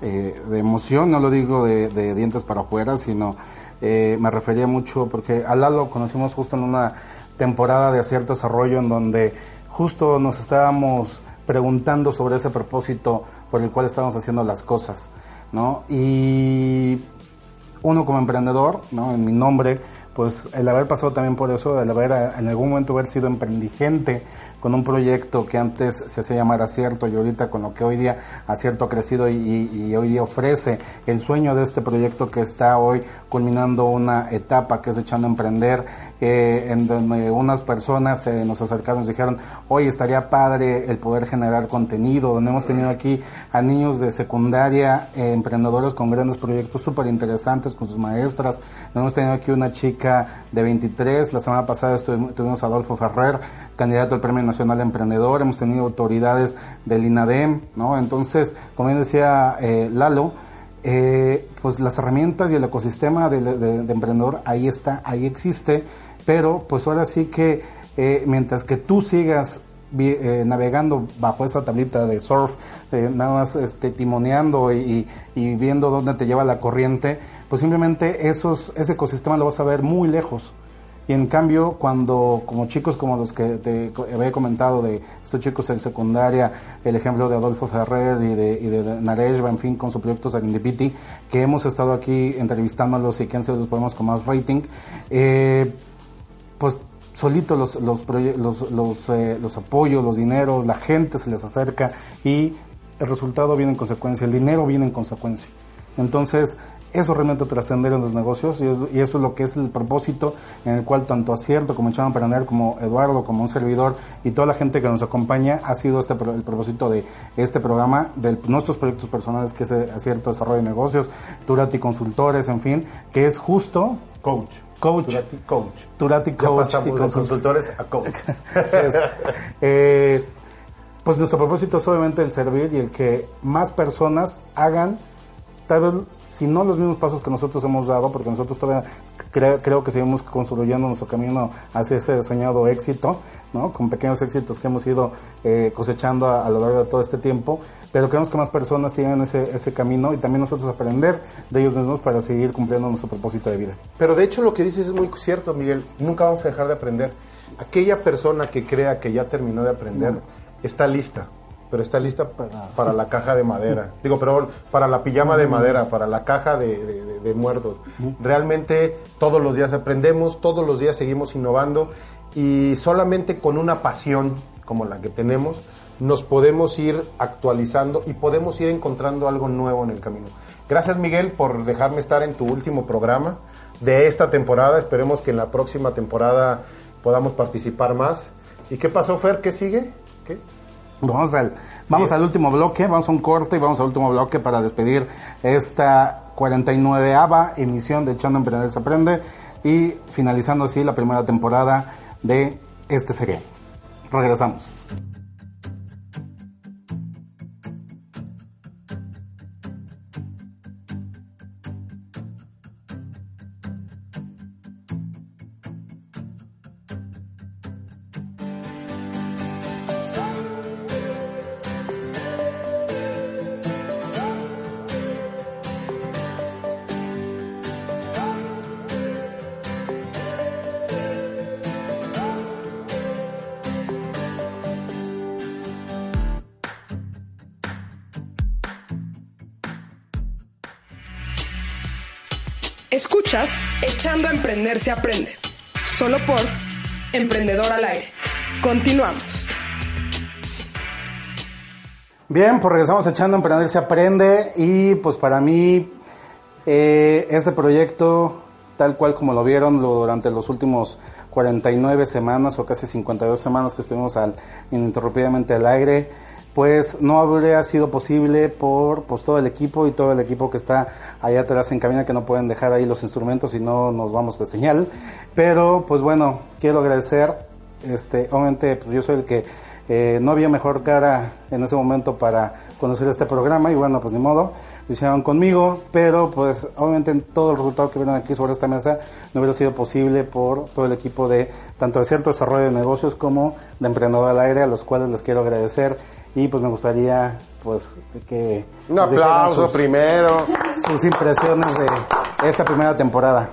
eh, 0.00 0.40
de 0.48 0.58
emoción, 0.60 1.10
no 1.10 1.18
lo 1.18 1.28
digo 1.28 1.64
de, 1.64 2.14
dientes 2.14 2.44
para 2.44 2.60
afuera, 2.60 2.98
sino 2.98 3.34
eh, 3.80 4.16
me 4.20 4.30
refería 4.30 4.68
mucho 4.68 5.08
porque 5.08 5.44
a 5.44 5.56
Lalo 5.56 5.90
conocimos 5.90 6.34
justo 6.34 6.56
en 6.56 6.62
una 6.62 6.92
temporada 7.36 7.90
de 7.90 8.04
cierto 8.04 8.34
desarrollo 8.34 8.78
en 8.78 8.88
donde 8.88 9.34
justo 9.68 10.20
nos 10.20 10.38
estábamos 10.38 11.20
preguntando 11.46 12.12
sobre 12.12 12.36
ese 12.36 12.50
propósito 12.50 13.24
por 13.50 13.60
el 13.60 13.70
cual 13.70 13.86
estábamos 13.86 14.14
haciendo 14.14 14.44
las 14.44 14.62
cosas, 14.62 15.10
¿no? 15.50 15.82
Y 15.88 17.00
uno 17.82 18.04
como 18.04 18.18
emprendedor, 18.18 18.82
¿no? 18.92 19.14
En 19.14 19.24
mi 19.24 19.32
nombre, 19.32 19.80
pues 20.14 20.48
el 20.52 20.68
haber 20.68 20.86
pasado 20.86 21.12
también 21.12 21.34
por 21.34 21.50
eso, 21.50 21.82
el 21.82 21.90
haber 21.90 22.12
eh, 22.12 22.30
en 22.38 22.46
algún 22.46 22.70
momento 22.70 22.92
haber 22.92 23.08
sido 23.08 23.26
emprendigente 23.26 24.22
con 24.60 24.74
un 24.74 24.82
proyecto 24.82 25.46
que 25.46 25.58
antes 25.58 26.04
se 26.06 26.20
hacía 26.20 26.36
llamar 26.36 26.62
Acierto 26.62 27.06
y 27.06 27.14
ahorita 27.14 27.48
con 27.50 27.62
lo 27.62 27.74
que 27.74 27.84
hoy 27.84 27.96
día 27.96 28.18
Acierto 28.46 28.84
ha 28.84 28.88
crecido 28.88 29.28
y, 29.28 29.94
hoy 29.96 30.08
día 30.08 30.22
ofrece 30.22 30.78
el 31.06 31.20
sueño 31.20 31.54
de 31.54 31.62
este 31.62 31.82
proyecto 31.82 32.30
que 32.30 32.40
está 32.40 32.78
hoy 32.78 33.02
culminando 33.28 33.86
una 33.86 34.30
etapa 34.30 34.82
que 34.82 34.90
es 34.90 34.98
echando 34.98 35.26
a 35.26 35.30
emprender, 35.30 35.84
eh, 36.20 36.68
en 36.70 36.86
donde 36.86 37.30
unas 37.30 37.60
personas 37.60 38.26
eh, 38.26 38.44
nos 38.44 38.60
acercaron 38.60 38.98
y 38.98 39.00
nos 39.00 39.08
dijeron, 39.08 39.38
hoy 39.68 39.86
estaría 39.86 40.28
padre 40.30 40.90
el 40.90 40.98
poder 40.98 41.26
generar 41.26 41.68
contenido, 41.68 42.34
donde 42.34 42.50
hemos 42.50 42.66
tenido 42.66 42.88
aquí 42.88 43.22
a 43.52 43.62
niños 43.62 44.00
de 44.00 44.12
secundaria, 44.12 45.08
eh, 45.16 45.32
emprendedores 45.32 45.94
con 45.94 46.10
grandes 46.10 46.36
proyectos 46.36 46.82
súper 46.82 47.06
interesantes 47.06 47.74
con 47.74 47.88
sus 47.88 47.98
maestras, 47.98 48.58
hemos 48.94 49.14
tenido 49.14 49.32
aquí 49.32 49.50
una 49.50 49.72
chica 49.72 50.44
de 50.50 50.62
23. 50.62 51.32
La 51.32 51.40
semana 51.40 51.66
pasada 51.66 51.98
tuvimos 51.98 52.62
a 52.62 52.66
Adolfo 52.66 52.96
Ferrer, 52.96 53.38
candidato 53.76 54.14
al 54.14 54.20
Premio 54.20 54.47
Nacional 54.48 54.80
Emprendedor. 54.80 55.40
Hemos 55.40 55.58
tenido 55.58 55.84
autoridades 55.84 56.56
del 56.84 57.04
INADEM, 57.04 57.60
¿no? 57.76 57.96
Entonces, 57.96 58.56
como 58.74 58.88
bien 58.88 58.98
decía 58.98 59.56
eh, 59.60 59.88
Lalo, 59.92 60.32
eh, 60.84 61.46
pues 61.60 61.80
las 61.80 61.98
herramientas 61.98 62.52
y 62.52 62.54
el 62.54 62.62
ecosistema 62.62 63.28
de, 63.28 63.92
emprendedor 63.92 64.40
ahí 64.44 64.68
está, 64.68 65.02
ahí 65.04 65.26
existe, 65.26 65.82
pero 66.24 66.64
pues 66.68 66.86
ahora 66.86 67.04
sí 67.04 67.26
que 67.26 67.62
eh, 67.96 68.22
mientras 68.26 68.62
que 68.62 68.76
tú 68.76 69.00
sigas 69.00 69.62
eh, 69.98 70.44
navegando 70.46 71.08
bajo 71.18 71.44
esa 71.44 71.64
tablita 71.64 72.06
de 72.06 72.20
surf, 72.20 72.54
nada 72.92 73.34
más 73.34 73.56
este, 73.56 73.90
timoneando 73.90 74.72
y, 74.72 75.06
viendo 75.34 75.90
dónde 75.90 76.14
te 76.14 76.26
lleva 76.26 76.44
la 76.44 76.60
corriente, 76.60 77.18
pues 77.48 77.60
simplemente 77.60 78.28
esos, 78.28 78.72
ese 78.76 78.92
ecosistema 78.92 79.36
lo 79.36 79.46
vas 79.46 79.58
a 79.58 79.64
ver 79.64 79.82
muy 79.82 80.08
lejos. 80.08 80.52
Y 81.08 81.14
en 81.14 81.26
cambio, 81.26 81.72
cuando 81.72 82.42
como 82.44 82.66
chicos 82.66 82.96
como 82.96 83.16
los 83.16 83.32
que 83.32 83.56
te 83.56 83.90
había 84.14 84.30
comentado 84.30 84.82
de 84.82 85.00
estos 85.24 85.40
chicos 85.40 85.70
en 85.70 85.80
secundaria, 85.80 86.52
el 86.84 86.96
ejemplo 86.96 87.30
de 87.30 87.36
Adolfo 87.36 87.66
Ferrer 87.66 88.22
y 88.22 88.34
de, 88.34 88.98
y 89.00 89.02
Nareshba, 89.02 89.48
en 89.48 89.58
fin, 89.58 89.76
con 89.76 89.90
su 89.90 90.02
proyecto 90.02 90.28
Serendipity, 90.28 90.92
que 91.30 91.40
hemos 91.40 91.64
estado 91.64 91.94
aquí 91.94 92.34
entrevistándolos 92.38 93.22
y 93.22 93.26
que 93.26 93.38
han 93.38 93.42
sido 93.42 93.56
los 93.56 93.68
programas 93.68 93.94
con 93.94 94.06
más 94.06 94.26
rating, 94.26 94.60
eh, 95.08 95.72
pues 96.58 96.78
solito 97.14 97.56
los, 97.56 97.76
los, 97.76 98.06
los, 98.36 98.70
los, 98.70 99.08
eh, 99.08 99.38
los 99.40 99.56
apoyos, 99.56 100.04
los 100.04 100.16
dineros, 100.18 100.66
la 100.66 100.74
gente 100.74 101.18
se 101.18 101.30
les 101.30 101.42
acerca 101.42 101.90
y 102.22 102.52
el 103.00 103.06
resultado 103.08 103.56
viene 103.56 103.72
en 103.72 103.78
consecuencia, 103.78 104.26
el 104.26 104.32
dinero 104.32 104.66
viene 104.66 104.84
en 104.84 104.92
consecuencia. 104.92 105.48
Entonces, 105.96 106.58
eso 106.92 107.14
realmente 107.14 107.44
trascender 107.44 107.92
en 107.92 108.00
los 108.00 108.14
negocios 108.14 108.60
y 108.60 108.98
eso, 108.98 109.18
es 109.18 109.22
lo 109.22 109.34
que 109.34 109.44
es 109.44 109.56
el 109.56 109.68
propósito 109.68 110.34
en 110.64 110.74
el 110.74 110.84
cual 110.84 111.04
tanto 111.04 111.32
Acierto 111.32 111.74
como 111.74 111.90
Emprender, 111.90 112.46
como 112.46 112.78
Eduardo, 112.80 113.24
como 113.24 113.42
un 113.42 113.48
servidor 113.48 113.96
y 114.24 114.30
toda 114.30 114.46
la 114.46 114.54
gente 114.54 114.80
que 114.80 114.88
nos 114.88 115.02
acompaña 115.02 115.60
ha 115.64 115.74
sido 115.74 116.00
este 116.00 116.14
el 116.14 116.42
propósito 116.42 116.88
de 116.88 117.04
este 117.36 117.60
programa, 117.60 118.08
de 118.16 118.38
nuestros 118.46 118.76
proyectos 118.76 119.08
personales 119.08 119.52
que 119.52 119.64
es 119.64 119.72
Acierto 119.72 120.30
Desarrollo 120.30 120.56
de 120.56 120.62
Negocios, 120.62 121.08
Turati 121.46 121.78
Consultores, 121.78 122.48
en 122.48 122.60
fin, 122.60 122.84
que 123.12 123.26
es 123.26 123.38
justo... 123.38 123.96
Coach. 124.22 124.56
Coach. 124.80 125.06
Turati 125.06 125.36
Coach. 125.46 125.82
Turati 125.96 126.32
Coach. 126.32 126.72
Ya 126.72 126.80
pasamos 126.80 127.12
consultores 127.12 127.72
a 127.78 127.84
coach. 127.84 128.14
Eh, 129.60 130.24
pues 131.02 131.16
nuestro 131.16 131.38
propósito 131.38 131.78
es 131.78 131.88
obviamente 131.88 132.22
el 132.22 132.30
servir 132.30 132.72
y 132.72 132.76
el 132.76 132.90
que 132.90 133.26
más 133.42 133.72
personas 133.72 134.42
hagan 134.54 134.98
tal 135.66 135.80
vez 135.80 135.92
si 136.30 136.46
no 136.46 136.64
los 136.64 136.78
mismos 136.78 136.96
pasos 136.96 137.22
que 137.22 137.30
nosotros 137.30 137.62
hemos 137.64 137.86
dado, 137.86 138.12
porque 138.12 138.30
nosotros 138.30 138.58
todavía 138.58 138.88
creo 139.30 139.84
que 139.84 139.90
seguimos 139.90 140.22
construyendo 140.22 140.86
nuestro 140.86 141.06
camino 141.06 141.50
hacia 141.72 141.96
ese 141.96 142.22
soñado 142.22 142.66
éxito, 142.68 143.20
¿no? 143.52 143.72
con 143.72 143.88
pequeños 143.88 144.20
éxitos 144.22 144.58
que 144.58 144.66
hemos 144.66 144.86
ido 144.86 145.12
eh, 145.44 145.72
cosechando 145.74 146.28
a, 146.30 146.48
lo 146.50 146.60
largo 146.60 146.84
de 146.84 146.90
todo 146.90 147.00
este 147.00 147.18
tiempo, 147.18 147.60
pero 147.92 148.08
queremos 148.08 148.28
que 148.28 148.36
más 148.36 148.50
personas 148.50 148.92
sigan 148.92 149.20
ese, 149.22 149.50
ese 149.54 149.72
camino 149.72 150.12
y 150.12 150.18
también 150.18 150.40
nosotros 150.40 150.68
aprender 150.68 151.20
de 151.50 151.60
ellos 151.60 151.74
mismos 151.74 152.00
para 152.00 152.20
seguir 152.20 152.52
cumpliendo 152.52 152.88
nuestro 152.88 153.08
propósito 153.08 153.50
de 153.50 153.56
vida. 153.56 153.74
Pero 153.96 154.14
de 154.14 154.24
hecho 154.24 154.42
lo 154.42 154.52
que 154.52 154.64
dices 154.64 154.86
es 154.86 154.92
muy 154.92 155.08
cierto, 155.16 155.54
Miguel, 155.54 155.84
nunca 155.98 156.24
vamos 156.24 156.44
a 156.44 156.48
dejar 156.48 156.66
de 156.66 156.74
aprender. 156.74 157.12
Aquella 157.58 158.02
persona 158.02 158.48
que 158.50 158.64
crea 158.66 159.00
que 159.00 159.12
ya 159.12 159.24
terminó 159.24 159.62
de 159.62 159.70
aprender 159.70 160.20
está 160.62 160.86
lista 160.86 161.28
pero 161.70 161.82
está 161.82 162.00
lista 162.00 162.28
para, 162.76 162.92
la 162.92 163.08
caja 163.08 163.34
de 163.36 163.44
madera. 163.44 163.92
Digo, 164.02 164.18
pero 164.18 164.48
para 164.70 164.88
la 164.88 165.02
pijama 165.02 165.36
de 165.36 165.46
madera, 165.46 165.86
para 165.86 166.06
la 166.06 166.24
caja 166.24 166.56
de, 166.56 167.34
muertos. 167.34 167.76
Realmente 168.20 168.96
todos 169.18 169.42
los 169.42 169.54
días 169.54 169.72
aprendemos, 169.74 170.40
todos 170.40 170.66
los 170.66 170.80
días 170.80 170.96
seguimos 170.96 171.34
innovando 171.34 171.90
y 172.34 172.74
solamente 172.76 173.38
con 173.38 173.58
una 173.58 173.82
pasión 173.82 174.34
como 174.64 174.86
la 174.86 175.00
que 175.00 175.10
tenemos 175.10 175.56
nos 176.00 176.22
podemos 176.22 176.78
ir 176.78 177.02
actualizando 177.18 178.02
y 178.06 178.12
podemos 178.12 178.60
ir 178.60 178.68
encontrando 178.68 179.28
algo 179.28 179.48
nuevo 179.48 179.84
en 179.84 179.90
el 179.90 180.00
camino. 180.00 180.26
Gracias 180.68 180.96
Miguel 180.96 181.32
por 181.32 181.64
dejarme 181.64 181.98
estar 181.98 182.22
en 182.22 182.34
tu 182.34 182.44
último 182.44 182.86
programa 182.86 183.38
de 183.80 184.06
esta 184.06 184.30
temporada. 184.30 184.78
Esperemos 184.78 185.22
que 185.22 185.30
en 185.30 185.36
la 185.36 185.50
próxima 185.50 185.94
temporada 185.94 186.62
podamos 187.02 187.32
participar 187.32 187.94
más. 187.94 188.30
¿Y 188.70 188.76
qué 188.76 188.88
pasó 188.88 189.18
Fer? 189.18 189.40
¿Qué 189.40 189.52
sigue? 189.52 189.92
¿Qué? 190.26 190.38
Vamos 191.00 191.32
al, 191.34 191.54
vamos 191.88 192.10
al 192.10 192.22
último 192.22 192.50
bloque, 192.50 192.86
vamos 192.86 193.08
a 193.08 193.12
un 193.12 193.18
corte 193.18 193.56
y 193.56 193.58
vamos 193.58 193.78
al 193.78 193.86
último 193.86 194.10
bloque 194.10 194.40
para 194.40 194.60
despedir 194.60 195.06
esta 195.42 196.32
49ava 196.36 197.52
emisión 197.56 198.04
de 198.04 198.12
Echando 198.12 198.38
Emprender 198.38 198.70
se 198.70 198.78
Aprende 198.78 199.22
y 199.62 199.94
finalizando 200.10 200.64
así 200.64 200.82
la 200.82 200.94
primera 200.94 201.24
temporada 201.24 201.94
de 202.22 202.58
este 202.88 203.12
serial. 203.12 203.42
Regresamos. 204.10 204.72
Echando 244.18 244.34
a 244.34 244.36
Emprender 244.36 244.78
se 244.80 244.90
aprende. 244.90 245.30
Solo 245.84 246.18
por 246.26 246.40
Emprendedor 247.12 247.70
al 247.70 247.84
aire. 247.84 248.06
Continuamos. 248.60 249.46
Bien, 252.28 252.58
pues 252.58 252.72
regresamos 252.72 253.06
echando 253.06 253.36
Emprender 253.36 253.68
se 253.68 253.78
aprende 253.78 254.50
y 254.56 254.96
pues 254.96 255.14
para 255.14 255.40
mí 255.40 255.88
eh, 256.66 257.28
este 257.30 257.52
proyecto, 257.52 258.42
tal 258.76 258.96
cual 258.96 259.14
como 259.14 259.34
lo 259.34 259.44
vieron 259.44 259.80
durante 259.80 260.32
los 260.32 260.48
últimos 260.48 260.98
49 261.30 262.04
semanas 262.06 262.58
o 262.58 262.66
casi 262.66 262.88
52 262.88 263.38
semanas 263.38 263.74
que 263.74 263.82
estuvimos 263.82 264.16
al, 264.16 264.34
ininterrumpidamente 264.72 265.54
al 265.54 265.64
aire, 265.64 266.10
pues 266.58 267.00
no 267.00 267.20
habría 267.20 267.62
sido 267.62 267.88
posible 267.88 268.48
por 268.48 269.04
pues, 269.04 269.22
todo 269.22 269.38
el 269.38 269.46
equipo 269.46 269.86
y 269.86 269.92
todo 269.92 270.10
el 270.10 270.18
equipo 270.18 270.50
que 270.50 270.56
está 270.56 270.88
allá 271.20 271.42
atrás 271.42 271.70
en 271.70 271.78
cabina 271.78 272.04
que 272.04 272.12
no 272.12 272.26
pueden 272.26 272.48
dejar 272.48 272.72
ahí 272.72 272.84
los 272.84 273.04
instrumentos 273.04 273.54
y 273.54 273.60
no 273.60 273.92
nos 273.92 274.10
vamos 274.10 274.40
de 274.40 274.46
señal. 274.46 274.88
Pero 275.36 275.84
pues 275.86 276.00
bueno, 276.00 276.40
quiero 276.58 276.80
agradecer, 276.80 277.32
este, 277.84 278.26
obviamente 278.32 278.74
pues 278.74 278.90
yo 278.90 279.02
soy 279.02 279.18
el 279.18 279.24
que 279.24 279.44
eh, 279.88 280.18
no 280.20 280.32
había 280.32 280.48
mejor 280.48 280.82
cara 280.82 281.34
en 281.52 281.62
ese 281.62 281.76
momento 281.76 282.18
para 282.18 282.54
conocer 282.80 283.06
este 283.06 283.24
programa 283.24 283.70
y 283.70 283.76
bueno, 283.76 284.00
pues 284.00 284.12
ni 284.12 284.18
modo, 284.18 284.52
lo 284.88 284.92
hicieron 284.92 285.22
conmigo, 285.22 285.82
pero 285.92 286.32
pues 286.32 286.68
obviamente 286.76 287.14
todo 287.14 287.52
el 287.52 287.56
resultado 287.56 287.92
que 287.92 288.00
vieron 288.00 288.16
aquí 288.16 288.34
sobre 288.34 288.52
esta 288.52 288.66
mesa 288.66 288.98
no 289.32 289.40
hubiera 289.40 289.54
sido 289.54 289.76
posible 289.76 290.24
por 290.24 290.64
todo 290.70 290.86
el 290.86 290.92
equipo 290.92 291.28
de 291.28 291.52
tanto 291.78 292.00
de 292.00 292.04
cierto 292.04 292.30
desarrollo 292.30 292.64
de 292.64 292.72
negocios 292.72 293.14
como 293.14 293.54
de 293.78 293.86
emprendedor 293.86 294.28
al 294.28 294.40
aire, 294.40 294.62
a 294.62 294.66
los 294.66 294.82
cuales 294.82 295.08
les 295.08 295.22
quiero 295.22 295.40
agradecer 295.40 295.96
y 296.38 296.48
pues 296.48 296.62
me 296.62 296.68
gustaría 296.68 297.38
pues 297.62 297.88
que 298.28 298.64
un 298.88 298.98
aplauso 298.98 299.70
primero 299.72 300.46
sus 300.86 301.04
impresiones 301.04 301.72
de 301.78 302.48
esta 302.48 302.64
primera 302.64 302.96
temporada 302.96 303.48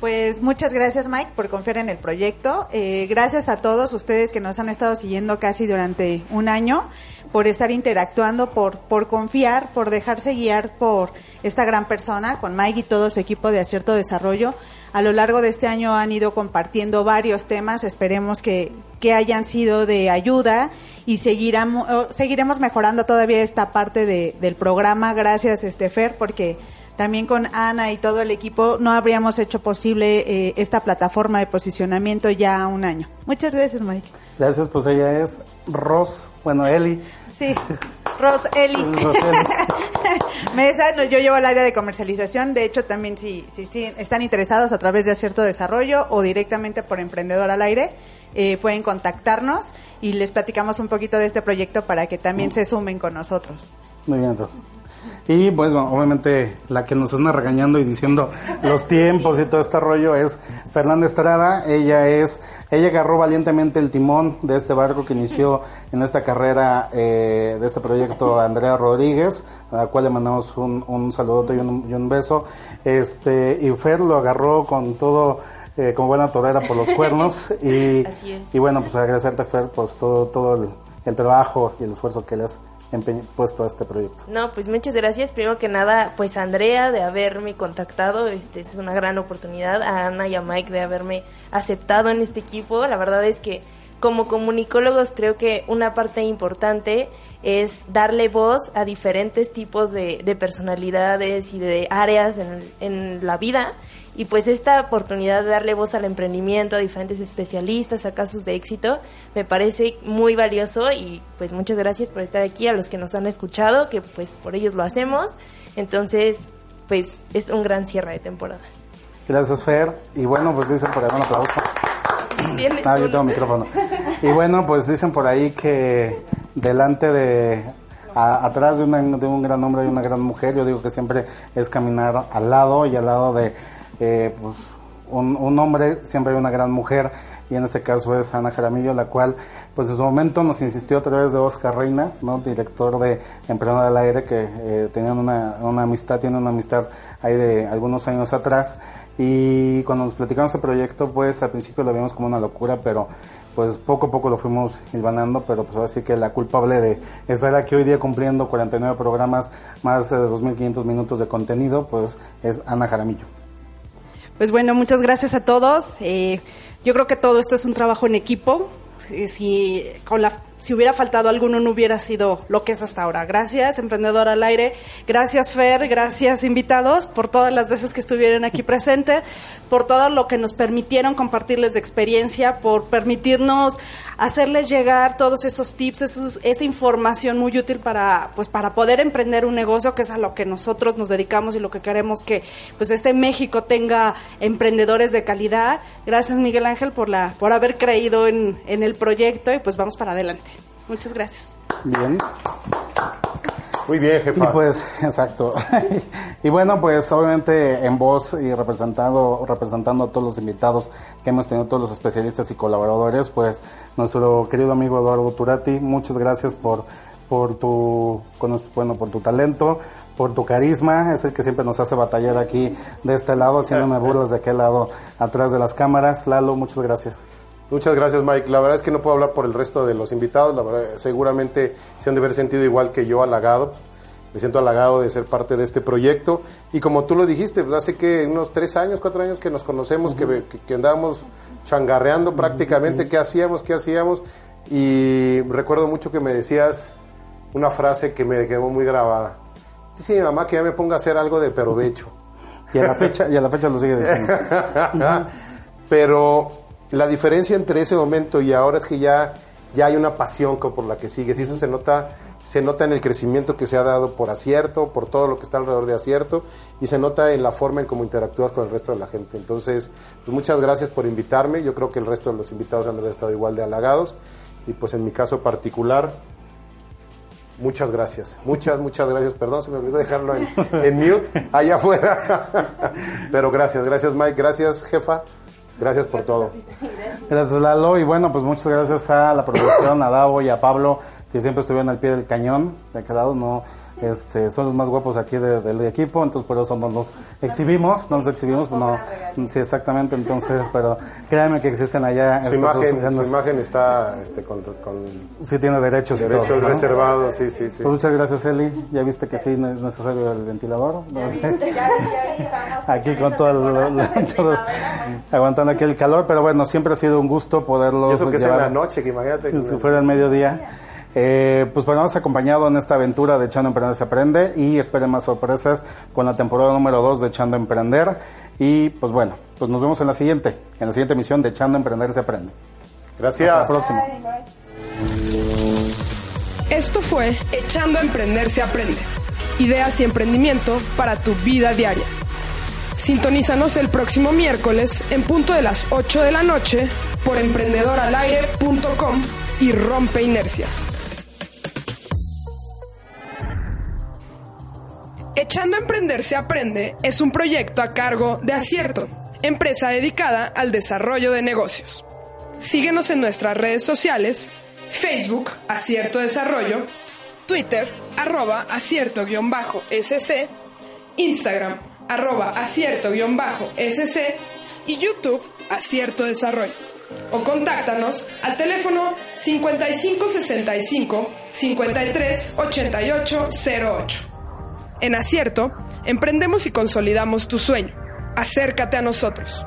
pues 0.00 0.40
muchas 0.40 0.72
gracias 0.72 1.08
Mike 1.08 1.32
por 1.36 1.50
confiar 1.50 1.76
en 1.76 1.90
el 1.90 1.98
proyecto. 1.98 2.68
Eh, 2.72 3.06
gracias 3.10 3.50
a 3.50 3.58
todos 3.58 3.92
ustedes 3.92 4.32
que 4.32 4.40
nos 4.40 4.58
han 4.58 4.70
estado 4.70 4.96
siguiendo 4.96 5.38
casi 5.38 5.66
durante 5.66 6.22
un 6.30 6.48
año, 6.48 6.88
por 7.32 7.46
estar 7.46 7.70
interactuando, 7.70 8.50
por, 8.50 8.78
por 8.78 9.08
confiar, 9.08 9.68
por 9.74 9.90
dejarse 9.90 10.32
guiar 10.32 10.70
por 10.78 11.12
esta 11.42 11.66
gran 11.66 11.84
persona, 11.84 12.40
con 12.40 12.56
Mike 12.56 12.80
y 12.80 12.82
todo 12.82 13.10
su 13.10 13.20
equipo 13.20 13.50
de 13.50 13.60
acierto 13.60 13.92
desarrollo. 13.92 14.54
A 14.92 15.02
lo 15.02 15.12
largo 15.12 15.40
de 15.40 15.48
este 15.48 15.66
año 15.66 15.94
han 15.94 16.10
ido 16.10 16.34
compartiendo 16.34 17.04
varios 17.04 17.44
temas, 17.44 17.84
esperemos 17.84 18.42
que, 18.42 18.72
que 18.98 19.14
hayan 19.14 19.44
sido 19.44 19.86
de 19.86 20.10
ayuda 20.10 20.70
y 21.06 21.18
seguiremos, 21.18 21.86
seguiremos 22.10 22.60
mejorando 22.60 23.04
todavía 23.04 23.42
esta 23.42 23.72
parte 23.72 24.04
de, 24.06 24.34
del 24.40 24.56
programa. 24.56 25.14
Gracias, 25.14 25.62
Estefer, 25.64 26.16
porque 26.16 26.58
también 26.96 27.26
con 27.26 27.46
Ana 27.54 27.92
y 27.92 27.96
todo 27.96 28.20
el 28.20 28.30
equipo 28.30 28.76
no 28.78 28.92
habríamos 28.92 29.38
hecho 29.38 29.60
posible 29.60 30.18
eh, 30.26 30.54
esta 30.56 30.80
plataforma 30.80 31.38
de 31.38 31.46
posicionamiento 31.46 32.28
ya 32.30 32.66
un 32.66 32.84
año. 32.84 33.08
Muchas 33.26 33.54
gracias, 33.54 33.80
Mike. 33.80 34.06
Gracias, 34.38 34.68
pues 34.68 34.86
ella 34.86 35.20
es 35.20 35.38
Ros, 35.66 36.24
bueno, 36.44 36.66
Eli. 36.66 37.00
Sí, 37.32 37.54
Ros 38.20 38.42
Eli. 38.54 38.84
Mesa, 40.54 40.92
no, 40.96 41.04
yo 41.04 41.18
llevo 41.18 41.36
el 41.36 41.44
área 41.44 41.62
de 41.62 41.72
comercialización. 41.72 42.54
De 42.54 42.64
hecho, 42.64 42.84
también 42.84 43.16
si, 43.16 43.46
si, 43.50 43.68
están 43.96 44.22
interesados 44.22 44.72
a 44.72 44.78
través 44.78 45.06
de 45.06 45.12
Acierto 45.12 45.42
Desarrollo 45.42 46.06
o 46.10 46.22
directamente 46.22 46.82
por 46.82 47.00
Emprendedor 47.00 47.50
al 47.50 47.62
Aire, 47.62 47.90
eh, 48.34 48.58
pueden 48.58 48.82
contactarnos 48.82 49.72
y 50.00 50.12
les 50.12 50.30
platicamos 50.30 50.78
un 50.78 50.88
poquito 50.88 51.18
de 51.18 51.26
este 51.26 51.42
proyecto 51.42 51.82
para 51.82 52.06
que 52.06 52.18
también 52.18 52.52
se 52.52 52.64
sumen 52.64 52.98
con 52.98 53.14
nosotros. 53.14 53.68
Muy 54.06 54.18
bien, 54.18 54.36
Ros. 54.36 54.58
Y 55.28 55.50
pues 55.50 55.72
bueno, 55.72 55.92
obviamente 55.92 56.56
la 56.68 56.84
que 56.84 56.94
nos 56.94 57.14
anda 57.14 57.30
regañando 57.30 57.78
y 57.78 57.84
diciendo 57.84 58.30
los 58.62 58.88
tiempos 58.88 59.38
y 59.38 59.44
todo 59.44 59.60
este 59.60 59.78
rollo 59.78 60.14
es 60.14 60.38
Fernanda 60.72 61.06
Estrada. 61.06 61.64
Ella 61.66 62.08
es, 62.08 62.40
ella 62.70 62.88
agarró 62.88 63.18
valientemente 63.18 63.78
el 63.78 63.90
timón 63.90 64.38
de 64.42 64.56
este 64.56 64.74
barco 64.74 65.04
que 65.04 65.12
inició 65.12 65.62
en 65.92 66.02
esta 66.02 66.22
carrera 66.22 66.88
eh, 66.92 67.58
de 67.60 67.66
este 67.66 67.80
proyecto 67.80 68.40
Andrea 68.40 68.76
Rodríguez, 68.76 69.44
a 69.70 69.76
la 69.76 69.86
cual 69.86 70.04
le 70.04 70.10
mandamos 70.10 70.56
un, 70.56 70.84
un 70.88 71.12
saludote 71.12 71.54
y 71.54 71.58
un, 71.58 71.86
y 71.88 71.94
un 71.94 72.08
beso. 72.08 72.44
Este, 72.84 73.58
y 73.60 73.70
Fer 73.70 74.00
lo 74.00 74.16
agarró 74.16 74.64
con 74.64 74.94
todo 74.94 75.40
eh, 75.76 75.94
como 75.94 76.08
buena 76.08 76.28
torera 76.28 76.60
por 76.60 76.76
los 76.76 76.90
cuernos 76.90 77.52
y, 77.62 78.04
y 78.52 78.58
bueno, 78.58 78.80
pues 78.80 78.96
agradecerte 78.96 79.44
Fer 79.44 79.68
pues 79.68 79.94
todo, 79.94 80.26
todo 80.26 80.56
el, 80.56 80.70
el 81.04 81.14
trabajo 81.14 81.74
y 81.78 81.84
el 81.84 81.92
esfuerzo 81.92 82.26
que 82.26 82.36
le 82.36 82.44
has 82.44 82.58
puesto 83.36 83.64
a 83.64 83.66
este 83.66 83.84
proyecto. 83.84 84.24
No, 84.28 84.50
pues 84.50 84.68
muchas 84.68 84.94
gracias. 84.94 85.32
Primero 85.32 85.58
que 85.58 85.68
nada, 85.68 86.14
pues 86.16 86.36
a 86.36 86.42
Andrea 86.42 86.90
de 86.90 87.02
haberme 87.02 87.54
contactado, 87.54 88.28
este 88.28 88.60
es 88.60 88.74
una 88.74 88.92
gran 88.92 89.18
oportunidad. 89.18 89.82
A 89.82 90.06
Ana 90.06 90.28
y 90.28 90.34
a 90.34 90.42
Mike 90.42 90.72
de 90.72 90.80
haberme 90.80 91.22
aceptado 91.50 92.10
en 92.10 92.20
este 92.20 92.40
equipo. 92.40 92.86
La 92.86 92.96
verdad 92.96 93.24
es 93.24 93.38
que 93.38 93.62
como 94.00 94.26
comunicólogos 94.26 95.12
creo 95.14 95.36
que 95.36 95.64
una 95.68 95.94
parte 95.94 96.22
importante 96.22 97.08
es 97.42 97.82
darle 97.88 98.28
voz 98.28 98.70
a 98.74 98.84
diferentes 98.84 99.52
tipos 99.52 99.92
de, 99.92 100.20
de 100.24 100.36
personalidades 100.36 101.54
y 101.54 101.58
de 101.58 101.86
áreas 101.90 102.38
en, 102.38 102.62
en 102.80 103.26
la 103.26 103.38
vida. 103.38 103.72
Y 104.20 104.26
pues 104.26 104.46
esta 104.48 104.78
oportunidad 104.82 105.42
de 105.44 105.48
darle 105.48 105.72
voz 105.72 105.94
al 105.94 106.04
emprendimiento, 106.04 106.76
a 106.76 106.78
diferentes 106.78 107.20
especialistas, 107.20 108.04
a 108.04 108.12
casos 108.12 108.44
de 108.44 108.54
éxito, 108.54 108.98
me 109.34 109.46
parece 109.46 109.94
muy 110.02 110.36
valioso 110.36 110.92
y 110.92 111.22
pues 111.38 111.54
muchas 111.54 111.78
gracias 111.78 112.10
por 112.10 112.20
estar 112.20 112.42
aquí, 112.42 112.68
a 112.68 112.74
los 112.74 112.90
que 112.90 112.98
nos 112.98 113.14
han 113.14 113.26
escuchado, 113.26 113.88
que 113.88 114.02
pues 114.02 114.30
por 114.30 114.54
ellos 114.54 114.74
lo 114.74 114.82
hacemos. 114.82 115.28
Entonces, 115.74 116.48
pues 116.86 117.14
es 117.32 117.48
un 117.48 117.62
gran 117.62 117.86
cierre 117.86 118.12
de 118.12 118.18
temporada. 118.18 118.60
Gracias 119.26 119.62
Fer 119.62 119.96
y 120.14 120.26
bueno 120.26 120.54
pues 120.54 120.68
dicen 120.68 120.90
por 120.92 121.02
ahí 121.02 121.10
un 121.14 121.22
aplauso. 121.22 121.52
¿Tienes 122.58 122.86
Ah, 122.86 122.98
yo 122.98 123.10
tengo 123.10 123.24
micrófono. 123.24 123.66
Y 124.20 124.26
bueno, 124.32 124.66
pues 124.66 124.86
dicen 124.86 125.12
por 125.12 125.26
ahí 125.26 125.52
que 125.52 126.22
delante 126.54 127.10
de, 127.10 127.64
a- 128.14 128.44
atrás 128.44 128.76
de, 128.76 128.84
una- 128.84 129.00
de 129.00 129.26
un 129.26 129.40
gran 129.40 129.64
hombre 129.64 129.84
y 129.84 129.86
una 129.88 130.02
gran 130.02 130.20
mujer, 130.20 130.54
yo 130.56 130.66
digo 130.66 130.82
que 130.82 130.90
siempre 130.90 131.24
es 131.54 131.70
caminar 131.70 132.26
al 132.30 132.50
lado 132.50 132.84
y 132.84 132.94
al 132.96 133.06
lado 133.06 133.32
de 133.32 133.54
eh, 134.00 134.34
pues, 134.40 134.56
un, 135.10 135.36
un 135.36 135.58
hombre, 135.58 135.98
siempre 136.04 136.32
hay 136.32 136.38
una 136.38 136.50
gran 136.50 136.70
mujer. 136.70 137.10
Y 137.50 137.56
en 137.56 137.64
este 137.64 137.82
caso 137.82 138.18
es 138.18 138.32
Ana 138.32 138.52
Jaramillo, 138.52 138.94
la 138.94 139.06
cual, 139.06 139.34
pues 139.74 139.90
en 139.90 139.96
su 139.96 140.04
momento 140.04 140.44
nos 140.44 140.62
insistió 140.62 140.98
a 140.98 141.02
través 141.02 141.32
de 141.32 141.38
Oscar 141.38 141.76
Reina, 141.76 142.12
¿no? 142.22 142.38
director 142.38 142.96
de 143.00 143.20
Emprendedor 143.48 143.86
del 143.86 143.96
Aire, 143.96 144.22
que 144.22 144.48
eh, 144.48 144.88
tenían 144.94 145.18
una, 145.18 145.56
una 145.60 145.82
amistad, 145.82 146.20
tienen 146.20 146.40
una 146.40 146.50
amistad 146.50 146.86
ahí 147.20 147.34
de 147.34 147.66
algunos 147.66 148.06
años 148.06 148.32
atrás. 148.32 148.78
Y 149.18 149.82
cuando 149.82 150.04
nos 150.04 150.14
platicaron 150.14 150.46
este 150.46 150.60
proyecto, 150.60 151.08
pues 151.08 151.42
al 151.42 151.50
principio 151.50 151.82
lo 151.82 151.92
vimos 151.92 152.14
como 152.14 152.28
una 152.28 152.38
locura, 152.38 152.80
pero 152.82 153.08
pues 153.56 153.78
poco 153.78 154.06
a 154.06 154.10
poco 154.12 154.30
lo 154.30 154.38
fuimos 154.38 154.78
hilvanando, 154.92 155.42
pero 155.42 155.64
pues 155.64 155.76
ahora 155.76 156.06
que 156.06 156.16
la 156.16 156.30
culpable 156.30 156.80
de 156.80 157.00
estar 157.26 157.54
aquí 157.56 157.74
hoy 157.74 157.82
día 157.82 157.98
cumpliendo 157.98 158.48
49 158.48 158.96
programas, 158.96 159.50
más 159.82 160.08
de 160.08 160.16
2.500 160.16 160.84
minutos 160.84 161.18
de 161.18 161.26
contenido, 161.26 161.88
pues 161.88 162.16
es 162.44 162.62
Ana 162.64 162.86
Jaramillo. 162.86 163.39
Pues 164.40 164.52
bueno, 164.52 164.74
muchas 164.74 165.02
gracias 165.02 165.34
a 165.34 165.44
todos. 165.44 165.96
Eh, 166.00 166.40
yo 166.82 166.94
creo 166.94 167.06
que 167.06 167.14
todo 167.14 167.38
esto 167.40 167.56
es 167.56 167.66
un 167.66 167.74
trabajo 167.74 168.06
en 168.06 168.14
equipo. 168.14 168.70
Eh, 169.10 169.28
Si, 169.28 169.84
con 170.06 170.22
la, 170.22 170.32
si 170.60 170.72
hubiera 170.72 170.92
faltado 170.92 171.28
alguno, 171.28 171.58
no 171.58 171.70
hubiera 171.70 171.98
sido 171.98 172.44
lo 172.48 172.62
que 172.62 172.72
es 172.72 172.82
hasta 172.82 173.02
ahora. 173.02 173.24
Gracias, 173.26 173.78
Emprendedor 173.78 174.28
al 174.28 174.42
Aire. 174.44 174.74
Gracias, 175.08 175.52
Fer. 175.52 175.88
Gracias, 175.88 176.44
invitados, 176.44 177.06
por 177.08 177.28
todas 177.28 177.52
las 177.52 177.68
veces 177.68 177.92
que 177.92 178.00
estuvieron 178.00 178.44
aquí 178.44 178.62
presentes, 178.62 179.22
por 179.68 179.86
todo 179.86 180.08
lo 180.10 180.28
que 180.28 180.38
nos 180.38 180.52
permitieron 180.52 181.14
compartirles 181.14 181.72
de 181.74 181.80
experiencia, 181.80 182.60
por 182.60 182.84
permitirnos 182.84 183.78
hacerles 184.18 184.68
llegar 184.68 185.16
todos 185.16 185.44
esos 185.44 185.74
tips, 185.74 186.02
esos- 186.02 186.40
esa 186.42 186.62
información 186.64 187.38
muy 187.38 187.56
útil 187.56 187.78
para, 187.78 188.30
pues, 188.36 188.48
para 188.48 188.74
poder 188.74 189.00
emprender 189.00 189.46
un 189.46 189.54
negocio, 189.54 189.94
que 189.94 190.02
es 190.02 190.10
a 190.10 190.18
lo 190.18 190.34
que 190.34 190.44
nosotros 190.44 190.98
nos 190.98 191.08
dedicamos 191.08 191.56
y 191.56 191.58
lo 191.58 191.70
que 191.70 191.80
queremos 191.80 192.22
que 192.22 192.42
pues, 192.76 192.90
este 192.90 193.14
México 193.14 193.64
tenga 193.64 194.14
emprendedores 194.40 195.10
de 195.12 195.24
calidad. 195.24 195.80
Gracias, 196.04 196.38
Miguel 196.38 196.66
Ángel, 196.66 196.92
por, 196.92 197.08
la, 197.08 197.32
por 197.38 197.52
haber 197.54 197.78
creído 197.78 198.26
en, 198.26 198.60
en 198.66 198.82
el 198.82 198.94
proyecto 198.94 199.52
y 199.52 199.58
pues 199.58 199.76
vamos 199.76 199.96
para 199.96 200.12
adelante. 200.12 200.49
Muchas 200.90 201.14
gracias. 201.14 201.52
Bien. 201.84 202.18
Muy 203.86 204.00
bien, 204.00 204.20
Y 204.20 204.24
jefa. 204.24 204.52
pues, 204.52 204.84
exacto. 205.02 205.54
y 206.42 206.48
bueno, 206.48 206.80
pues 206.80 207.10
obviamente 207.12 207.86
en 207.86 207.96
voz 207.96 208.34
y 208.34 208.52
representando, 208.52 209.44
representando 209.46 210.04
a 210.04 210.08
todos 210.08 210.26
los 210.26 210.38
invitados 210.38 210.90
que 211.22 211.30
hemos 211.30 211.46
tenido, 211.46 211.66
todos 211.68 211.84
los 211.84 211.92
especialistas 211.92 212.50
y 212.50 212.54
colaboradores, 212.54 213.28
pues 213.28 213.60
nuestro 213.96 214.48
querido 214.50 214.72
amigo 214.72 214.98
Eduardo 214.98 215.30
Turati, 215.30 215.78
muchas 215.78 216.18
gracias 216.18 216.54
por, 216.54 216.84
por 217.28 217.54
tu, 217.54 218.20
bueno, 218.74 218.96
por 218.96 219.10
tu 219.10 219.20
talento, 219.20 219.78
por 220.16 220.34
tu 220.34 220.44
carisma, 220.44 221.14
es 221.14 221.24
el 221.24 221.32
que 221.32 221.44
siempre 221.44 221.64
nos 221.64 221.78
hace 221.78 221.94
batallar 221.94 222.36
aquí 222.36 222.76
de 223.04 223.14
este 223.14 223.36
lado, 223.36 223.60
haciéndome 223.60 223.98
burlas 224.00 224.30
de 224.30 224.36
aquel 224.36 224.58
lado 224.58 224.90
atrás 225.20 225.52
de 225.52 225.60
las 225.60 225.72
cámaras. 225.72 226.26
Lalo, 226.26 226.56
muchas 226.56 226.78
gracias. 226.78 227.24
Muchas 227.70 227.94
gracias, 227.94 228.22
Mike. 228.22 228.48
La 228.48 228.60
verdad 228.60 228.76
es 228.76 228.82
que 228.82 228.90
no 228.90 229.00
puedo 229.00 229.14
hablar 229.14 229.32
por 229.32 229.44
el 229.44 229.54
resto 229.54 229.86
de 229.86 229.94
los 229.94 230.10
invitados. 230.10 230.56
La 230.56 230.62
verdad, 230.62 230.90
seguramente 230.96 231.74
se 232.00 232.08
han 232.08 232.16
de 232.16 232.20
haber 232.20 232.34
sentido 232.34 232.64
igual 232.64 232.90
que 232.90 233.06
yo, 233.06 233.22
halagados. 233.22 233.76
Me 234.34 234.40
siento 234.40 234.58
halagado 234.58 235.00
de 235.00 235.10
ser 235.10 235.24
parte 235.24 235.56
de 235.56 235.64
este 235.64 235.80
proyecto. 235.80 236.42
Y 236.72 236.80
como 236.80 237.04
tú 237.04 237.14
lo 237.14 237.26
dijiste, 237.26 237.62
pues 237.62 237.74
hace 237.76 237.96
que 237.96 238.26
unos 238.26 238.52
tres 238.52 238.76
años, 238.76 239.00
cuatro 239.00 239.22
años 239.22 239.38
que 239.38 239.50
nos 239.50 239.62
conocemos, 239.62 240.14
que, 240.14 240.26
que, 240.50 240.58
que 240.58 240.74
andábamos 240.74 241.24
changarreando 241.64 242.34
prácticamente, 242.34 243.08
qué 243.08 243.18
hacíamos, 243.18 243.62
qué 243.62 243.74
hacíamos. 243.74 244.22
Y 244.68 245.40
recuerdo 245.42 245.86
mucho 245.86 246.10
que 246.10 246.20
me 246.20 246.34
decías 246.34 246.94
una 247.54 247.70
frase 247.70 248.12
que 248.12 248.24
me 248.24 248.46
quedó 248.46 248.68
muy 248.68 248.84
grabada. 248.84 249.36
Dice 249.96 250.14
mi 250.14 250.22
mamá 250.22 250.46
que 250.46 250.56
ya 250.56 250.62
me 250.62 250.72
ponga 250.72 250.94
a 250.94 250.98
hacer 250.98 251.16
algo 251.16 251.40
de 251.40 251.50
provecho. 251.50 252.08
Y 252.72 252.78
a 252.78 252.84
la 252.84 252.94
fecha, 252.94 253.28
y 253.28 253.36
a 253.36 253.40
la 253.40 253.50
fecha 253.50 253.68
lo 253.68 253.80
sigue 253.80 253.96
diciendo. 253.96 254.32
Pero 255.88 256.52
la 256.90 257.06
diferencia 257.06 257.56
entre 257.56 257.80
ese 257.80 257.94
momento 257.94 258.40
y 258.40 258.52
ahora 258.52 258.78
es 258.78 258.84
que 258.84 258.98
ya, 258.98 259.34
ya 259.74 259.86
hay 259.86 259.96
una 259.96 260.14
pasión 260.14 260.58
por 260.58 260.84
la 260.84 260.96
que 260.96 261.08
sigues 261.08 261.38
y 261.38 261.42
eso 261.42 261.56
se 261.56 261.68
nota, 261.68 262.10
se 262.44 262.62
nota 262.62 262.84
en 262.84 262.92
el 262.92 263.00
crecimiento 263.00 263.56
que 263.56 263.66
se 263.66 263.76
ha 263.76 263.82
dado 263.82 264.12
por 264.14 264.30
acierto, 264.30 264.88
por 264.88 265.06
todo 265.06 265.28
lo 265.28 265.36
que 265.36 265.44
está 265.44 265.58
alrededor 265.58 265.86
de 265.86 265.94
acierto 265.94 266.42
y 266.80 266.88
se 266.88 266.98
nota 266.98 267.32
en 267.32 267.42
la 267.42 267.52
forma 267.52 267.80
en 267.80 267.86
cómo 267.86 268.02
interactúas 268.02 268.50
con 268.52 268.64
el 268.64 268.70
resto 268.70 268.92
de 268.92 268.98
la 268.98 269.06
gente. 269.06 269.36
Entonces, 269.36 269.90
pues 270.24 270.34
muchas 270.34 270.60
gracias 270.60 270.90
por 270.90 271.06
invitarme. 271.06 271.62
Yo 271.62 271.74
creo 271.74 271.90
que 271.90 272.00
el 272.00 272.06
resto 272.06 272.32
de 272.32 272.38
los 272.38 272.50
invitados 272.50 272.86
han 272.86 272.98
estado 273.06 273.30
igual 273.30 273.54
de 273.54 273.62
halagados 273.62 274.16
y 274.66 274.72
pues 274.72 274.92
en 274.94 275.04
mi 275.04 275.12
caso 275.12 275.40
particular, 275.40 276.12
Muchas 277.60 277.90
gracias, 277.90 278.38
muchas, 278.46 278.80
muchas 278.80 279.06
gracias. 279.06 279.34
Perdón, 279.34 279.62
se 279.62 279.70
me 279.70 279.76
olvidó 279.76 279.98
dejarlo 279.98 280.34
en, 280.34 280.48
en 280.72 280.96
mute 280.96 281.48
allá 281.52 281.74
afuera. 281.74 282.72
Pero 283.30 283.50
gracias, 283.50 283.84
gracias 283.84 284.14
Mike, 284.14 284.32
gracias 284.32 284.82
jefa, 284.84 285.24
gracias 285.80 286.06
por 286.06 286.22
todo. 286.22 286.50
Gracias 287.28 287.60
Lalo 287.60 287.98
y 287.98 288.04
bueno 288.04 288.30
pues 288.30 288.44
muchas 288.44 288.66
gracias 288.66 289.10
a 289.10 289.34
la 289.34 289.44
producción, 289.44 290.02
a 290.02 290.10
Davo 290.10 290.42
y 290.42 290.48
a 290.48 290.60
Pablo 290.60 291.00
que 291.32 291.40
siempre 291.40 291.62
estuvieron 291.62 291.88
al 291.88 291.98
pie 291.98 292.10
del 292.10 292.26
cañón 292.26 292.74
de 292.92 293.00
aquel 293.00 293.16
lado, 293.16 293.34
no 293.34 293.62
este, 294.02 294.50
son 294.50 294.66
los 294.66 294.74
más 294.74 294.88
guapos 294.88 295.16
aquí 295.16 295.36
de- 295.36 295.60
del 295.60 295.80
equipo, 295.86 296.22
entonces 296.24 296.46
por 296.46 296.58
eso 296.58 296.76
no 296.76 296.88
nos 296.88 297.08
exhibimos, 297.42 298.10
no 298.10 298.18
nos 298.18 298.26
exhibimos, 298.26 298.68
pues 298.68 298.80
no, 298.80 298.96
sí 299.48 299.58
exactamente, 299.58 300.14
entonces, 300.16 300.62
pero 300.72 300.96
créanme 301.28 301.60
que 301.60 301.68
existen 301.68 302.04
allá 302.04 302.40
Su 302.40 302.46
estos 302.54 302.58
imagen, 302.58 303.00
grandes- 303.00 303.24
su 303.26 303.30
imagen 303.30 303.58
está 303.58 304.16
este, 304.22 304.42
con, 304.42 304.62
con 304.62 305.04
sí 305.42 305.58
tiene 305.58 305.80
derechos, 305.80 306.18
derechos 306.18 306.48
todo, 306.48 306.60
¿no? 306.60 306.68
reservados, 306.68 307.34
sí, 307.34 307.50
sí, 307.50 307.70
sí. 307.70 307.82
Pues 307.82 307.92
muchas 307.92 308.12
gracias 308.12 308.44
Eli, 308.44 308.72
ya 308.92 309.02
viste 309.02 309.28
que 309.28 309.38
sí 309.38 309.56
no 309.56 309.70
es 309.70 309.80
necesario 309.80 310.32
el 310.32 310.42
ventilador, 310.44 311.02
¿no? 311.12 311.20
aquí 312.86 313.14
con 313.16 313.36
todo, 313.36 313.50
el- 313.88 314.34
todo- 314.36 314.56
aguantando 315.30 315.72
aquí 315.72 315.84
el 315.84 315.96
calor, 315.96 316.24
pero 316.26 316.42
bueno, 316.42 316.64
siempre 316.66 316.92
ha 316.92 316.96
sido 316.96 317.20
un 317.20 317.28
gusto 317.28 317.58
Y 317.60 317.64
poderlos 317.64 318.14
eso 318.14 318.30
que 318.30 318.36
es 318.36 318.42
en 318.42 318.48
llevar- 318.48 318.62
la 318.62 318.70
noche, 318.70 319.02
que 319.02 319.08
imagínate. 319.10 319.50
si 319.62 319.76
fuera 319.76 319.98
el 319.98 320.04
mediodía. 320.04 320.70
Eh, 321.14 321.68
pues 321.74 321.84
bueno, 321.84 322.02
nos 322.02 322.14
acompañado 322.14 322.68
en 322.68 322.76
esta 322.76 322.94
aventura 322.94 323.38
de 323.38 323.46
Echando 323.46 323.68
a 323.68 323.70
Emprender 323.70 323.96
se 323.96 324.04
Aprende 324.04 324.52
y 324.56 324.78
esperen 324.78 325.10
más 325.10 325.24
sorpresas 325.24 325.82
con 326.12 326.26
la 326.26 326.36
temporada 326.36 326.72
número 326.72 327.02
2 327.02 327.20
de 327.20 327.28
Echando 327.28 327.56
a 327.56 327.60
Emprender. 327.60 328.18
Y 328.58 328.90
pues 328.90 329.12
bueno, 329.12 329.34
pues 329.58 329.70
nos 329.70 329.80
vemos 329.80 330.00
en 330.00 330.06
la 330.06 330.14
siguiente, 330.14 330.56
en 330.78 330.86
la 330.86 330.92
siguiente 330.92 331.14
emisión 331.14 331.42
de 331.42 331.48
Echando 331.48 331.76
a 331.76 331.80
Emprender 331.80 332.12
se 332.12 332.20
Aprende. 332.20 332.52
Gracias. 333.18 333.50
Hasta 333.50 333.74
la 333.74 333.78
próxima. 333.78 334.02
Esto 336.70 337.02
fue 337.02 337.36
Echando 337.52 337.98
a 337.98 338.02
Emprender 338.02 338.48
se 338.48 338.62
aprende. 338.62 339.00
ideas 339.58 340.00
y 340.00 340.04
emprendimiento 340.04 340.78
para 340.96 341.16
tu 341.16 341.34
vida 341.44 341.74
diaria. 341.74 342.04
Sintonízanos 342.96 343.76
el 343.76 343.88
próximo 343.88 344.32
miércoles 344.32 345.02
en 345.10 345.22
punto 345.22 345.52
de 345.52 345.62
las 345.62 345.86
8 345.90 346.22
de 346.22 346.32
la 346.32 346.42
noche 346.42 346.88
por 347.24 347.36
emprendedoralaire.com 347.36 349.22
y 349.60 349.72
rompe 349.72 350.22
inercias. 350.22 350.86
Echando 355.40 355.78
a 355.78 355.80
Emprender 355.80 356.22
se 356.22 356.36
aprende 356.36 356.96
es 357.02 357.22
un 357.22 357.32
proyecto 357.32 357.80
a 357.80 357.94
cargo 357.94 358.38
de 358.42 358.52
Acierto, 358.52 359.08
empresa 359.40 359.88
dedicada 359.88 360.44
al 360.44 360.70
desarrollo 360.70 361.32
de 361.32 361.40
negocios. 361.40 362.04
Síguenos 362.58 363.08
en 363.08 363.22
nuestras 363.22 363.56
redes 363.56 363.82
sociales, 363.82 364.50
Facebook, 364.90 365.50
Acierto 365.66 366.18
Desarrollo, 366.18 366.86
Twitter, 367.46 367.88
arroba 368.18 368.66
acierto-sc, 368.68 370.46
Instagram, 371.16 371.80
arroba 372.06 372.50
acierto-sc 372.50 374.18
y 374.86 374.98
YouTube, 374.98 375.42
Acierto 375.70 376.24
Desarrollo. 376.24 376.74
O 377.32 377.42
contáctanos 377.42 378.28
al 378.42 378.58
teléfono 378.58 379.16
5565 379.36 381.30
53 381.50 382.54
88 382.58 383.48
08. 383.64 384.39
En 385.00 385.14
Acierto, 385.14 385.72
emprendemos 386.04 386.66
y 386.66 386.70
consolidamos 386.70 387.48
tu 387.48 387.58
sueño. 387.58 387.94
Acércate 388.36 388.96
a 388.96 389.02
nosotros. 389.02 389.66